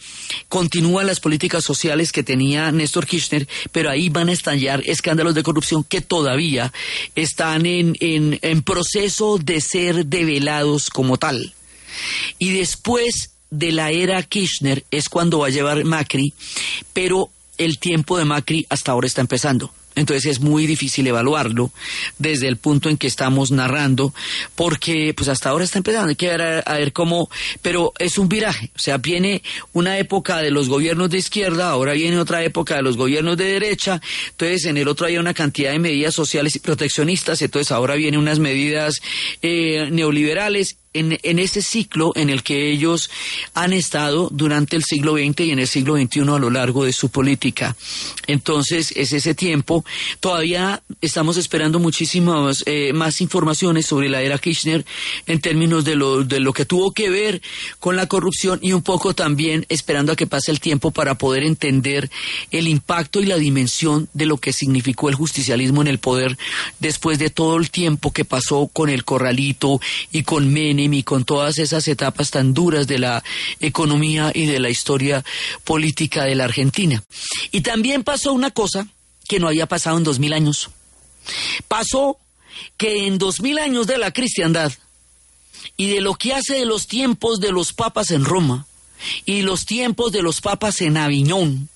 [0.49, 5.43] continúa las políticas sociales que tenía Néstor Kirchner, pero ahí van a estallar escándalos de
[5.43, 6.71] corrupción que todavía
[7.15, 11.53] están en, en, en proceso de ser develados como tal.
[12.37, 16.33] Y después de la era Kirchner es cuando va a llevar Macri,
[16.93, 19.71] pero el tiempo de Macri hasta ahora está empezando.
[19.97, 21.71] Entonces es muy difícil evaluarlo
[22.19, 24.13] desde el punto en que estamos narrando,
[24.55, 27.29] porque pues hasta ahora está empezando, hay que ver a, ver cómo,
[27.63, 29.41] pero es un viraje, o sea, viene
[29.73, 33.45] una época de los gobiernos de izquierda, ahora viene otra época de los gobiernos de
[33.45, 37.95] derecha, entonces en el otro hay una cantidad de medidas sociales y proteccionistas, entonces ahora
[37.95, 39.01] vienen unas medidas
[39.41, 43.09] eh, neoliberales en, en, ese ciclo en el que ellos
[43.53, 46.93] han estado durante el siglo XX y en el siglo XXI a lo largo de
[46.93, 47.75] su política.
[48.25, 49.83] Entonces, es ese tiempo.
[50.19, 54.85] Todavía estamos esperando muchísimas eh, más informaciones sobre la era Kirchner
[55.25, 57.41] en términos de lo, de lo que tuvo que ver
[57.79, 61.43] con la corrupción y un poco también esperando a que pase el tiempo para poder
[61.43, 62.09] entender
[62.51, 66.37] el impacto y la dimensión de lo que significó el justicialismo en el poder
[66.79, 69.79] después de todo el tiempo que pasó con el corralito
[70.11, 73.23] y con Menem y con todas esas etapas tan duras de la
[73.59, 75.23] economía y de la historia
[75.63, 77.03] política de la Argentina.
[77.51, 78.87] Y también pasó una cosa
[79.27, 80.69] que no había pasado en dos mil años.
[81.67, 82.17] Pasó
[82.77, 84.71] que en dos mil años de la cristiandad
[85.75, 88.67] y de lo que hace de los tiempos de los papas en Roma
[89.25, 91.69] y los tiempos de los papas en Aviñón,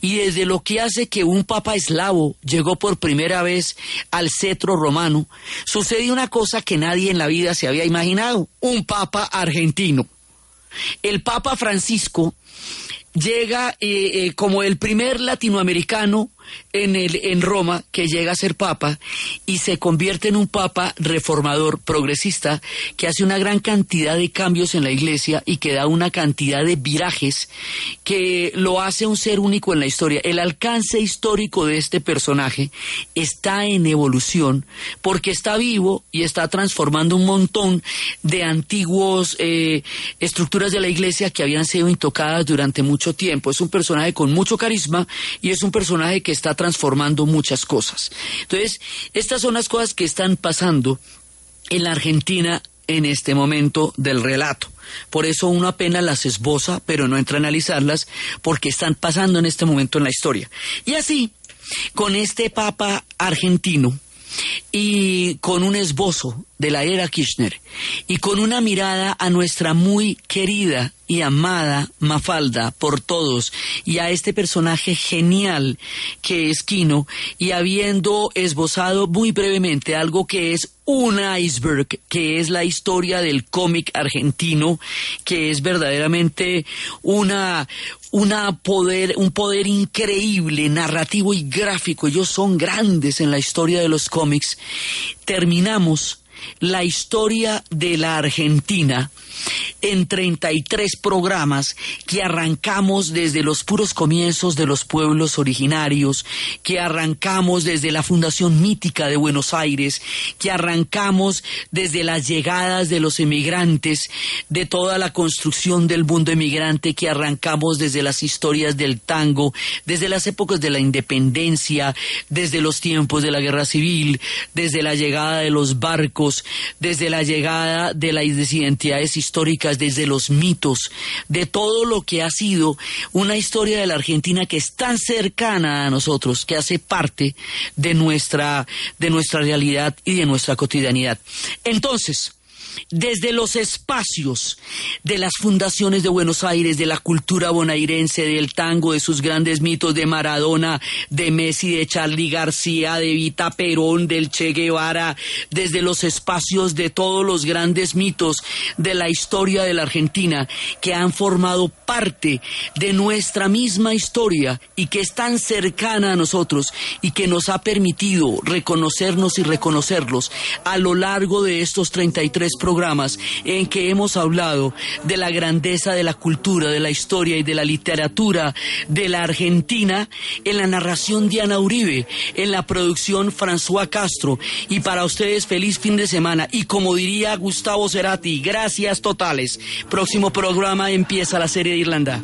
[0.00, 3.76] y desde lo que hace que un papa eslavo llegó por primera vez
[4.10, 5.26] al cetro romano,
[5.64, 10.06] sucedió una cosa que nadie en la vida se había imaginado, un papa argentino.
[11.02, 12.34] El papa Francisco
[13.14, 16.30] llega eh, eh, como el primer latinoamericano
[16.72, 18.98] en, el, en Roma que llega a ser papa
[19.46, 22.60] y se convierte en un papa reformador, progresista,
[22.96, 26.64] que hace una gran cantidad de cambios en la iglesia y que da una cantidad
[26.64, 27.48] de virajes
[28.04, 30.20] que lo hace un ser único en la historia.
[30.24, 32.70] El alcance histórico de este personaje
[33.14, 34.66] está en evolución
[35.02, 37.82] porque está vivo y está transformando un montón
[38.22, 39.82] de antiguos eh,
[40.20, 43.50] estructuras de la iglesia que habían sido intocadas durante mucho tiempo.
[43.50, 45.06] Es un personaje con mucho carisma
[45.40, 48.10] y es un personaje que está transformando muchas cosas.
[48.42, 48.80] Entonces,
[49.12, 51.00] estas son las cosas que están pasando
[51.70, 54.68] en la Argentina en este momento del relato.
[55.10, 58.06] Por eso uno apenas las esboza, pero no entra a analizarlas,
[58.42, 60.48] porque están pasando en este momento en la historia.
[60.84, 61.32] Y así,
[61.94, 63.98] con este Papa argentino,
[64.72, 67.60] y con un esbozo de la era Kirchner
[68.06, 73.52] y con una mirada a nuestra muy querida y amada Mafalda por todos
[73.84, 75.78] y a este personaje genial
[76.22, 77.06] que es Kino
[77.38, 83.44] y habiendo esbozado muy brevemente algo que es un iceberg, que es la historia del
[83.44, 84.80] cómic argentino,
[85.24, 86.64] que es verdaderamente
[87.02, 87.68] una,
[88.12, 92.06] una poder, un poder increíble, narrativo y gráfico.
[92.06, 94.58] Ellos son grandes en la historia de los cómics.
[95.24, 96.20] Terminamos
[96.60, 99.10] la historia de la Argentina
[99.82, 101.76] en 33 programas
[102.06, 106.24] que arrancamos desde los puros comienzos de los pueblos originarios,
[106.62, 110.02] que arrancamos desde la fundación mítica de Buenos Aires,
[110.38, 114.10] que arrancamos desde las llegadas de los emigrantes,
[114.48, 119.52] de toda la construcción del mundo emigrante, que arrancamos desde las historias del tango,
[119.84, 121.94] desde las épocas de la independencia,
[122.28, 124.20] desde los tiempos de la guerra civil,
[124.54, 126.44] desde la llegada de los barcos,
[126.80, 129.25] desde la llegada de las identidades históricas,
[129.78, 130.90] desde los mitos,
[131.28, 132.76] de todo lo que ha sido
[133.12, 137.34] una historia de la Argentina que es tan cercana a nosotros, que hace parte
[137.76, 138.66] de nuestra,
[138.98, 141.18] de nuestra realidad y de nuestra cotidianidad.
[141.64, 142.35] Entonces,
[142.90, 144.58] desde los espacios
[145.02, 149.60] de las fundaciones de Buenos Aires, de la cultura bonairense, del tango, de sus grandes
[149.60, 155.16] mitos de Maradona, de Messi, de Charlie García, de Vita Perón, del Che Guevara,
[155.50, 158.38] desde los espacios de todos los grandes mitos
[158.76, 160.48] de la historia de la Argentina
[160.80, 162.40] que han formado parte
[162.76, 166.72] de nuestra misma historia y que es tan cercana a nosotros
[167.02, 170.30] y que nos ha permitido reconocernos y reconocerlos
[170.64, 176.02] a lo largo de estos 33 programas en que hemos hablado de la grandeza de
[176.02, 178.56] la cultura, de la historia y de la literatura
[178.88, 180.08] de la Argentina,
[180.44, 184.40] en la narración Diana Uribe, en la producción François Castro.
[184.68, 186.48] Y para ustedes, feliz fin de semana.
[186.50, 189.60] Y como diría Gustavo Cerati, gracias totales.
[189.88, 192.20] Próximo programa empieza la serie de Irlanda.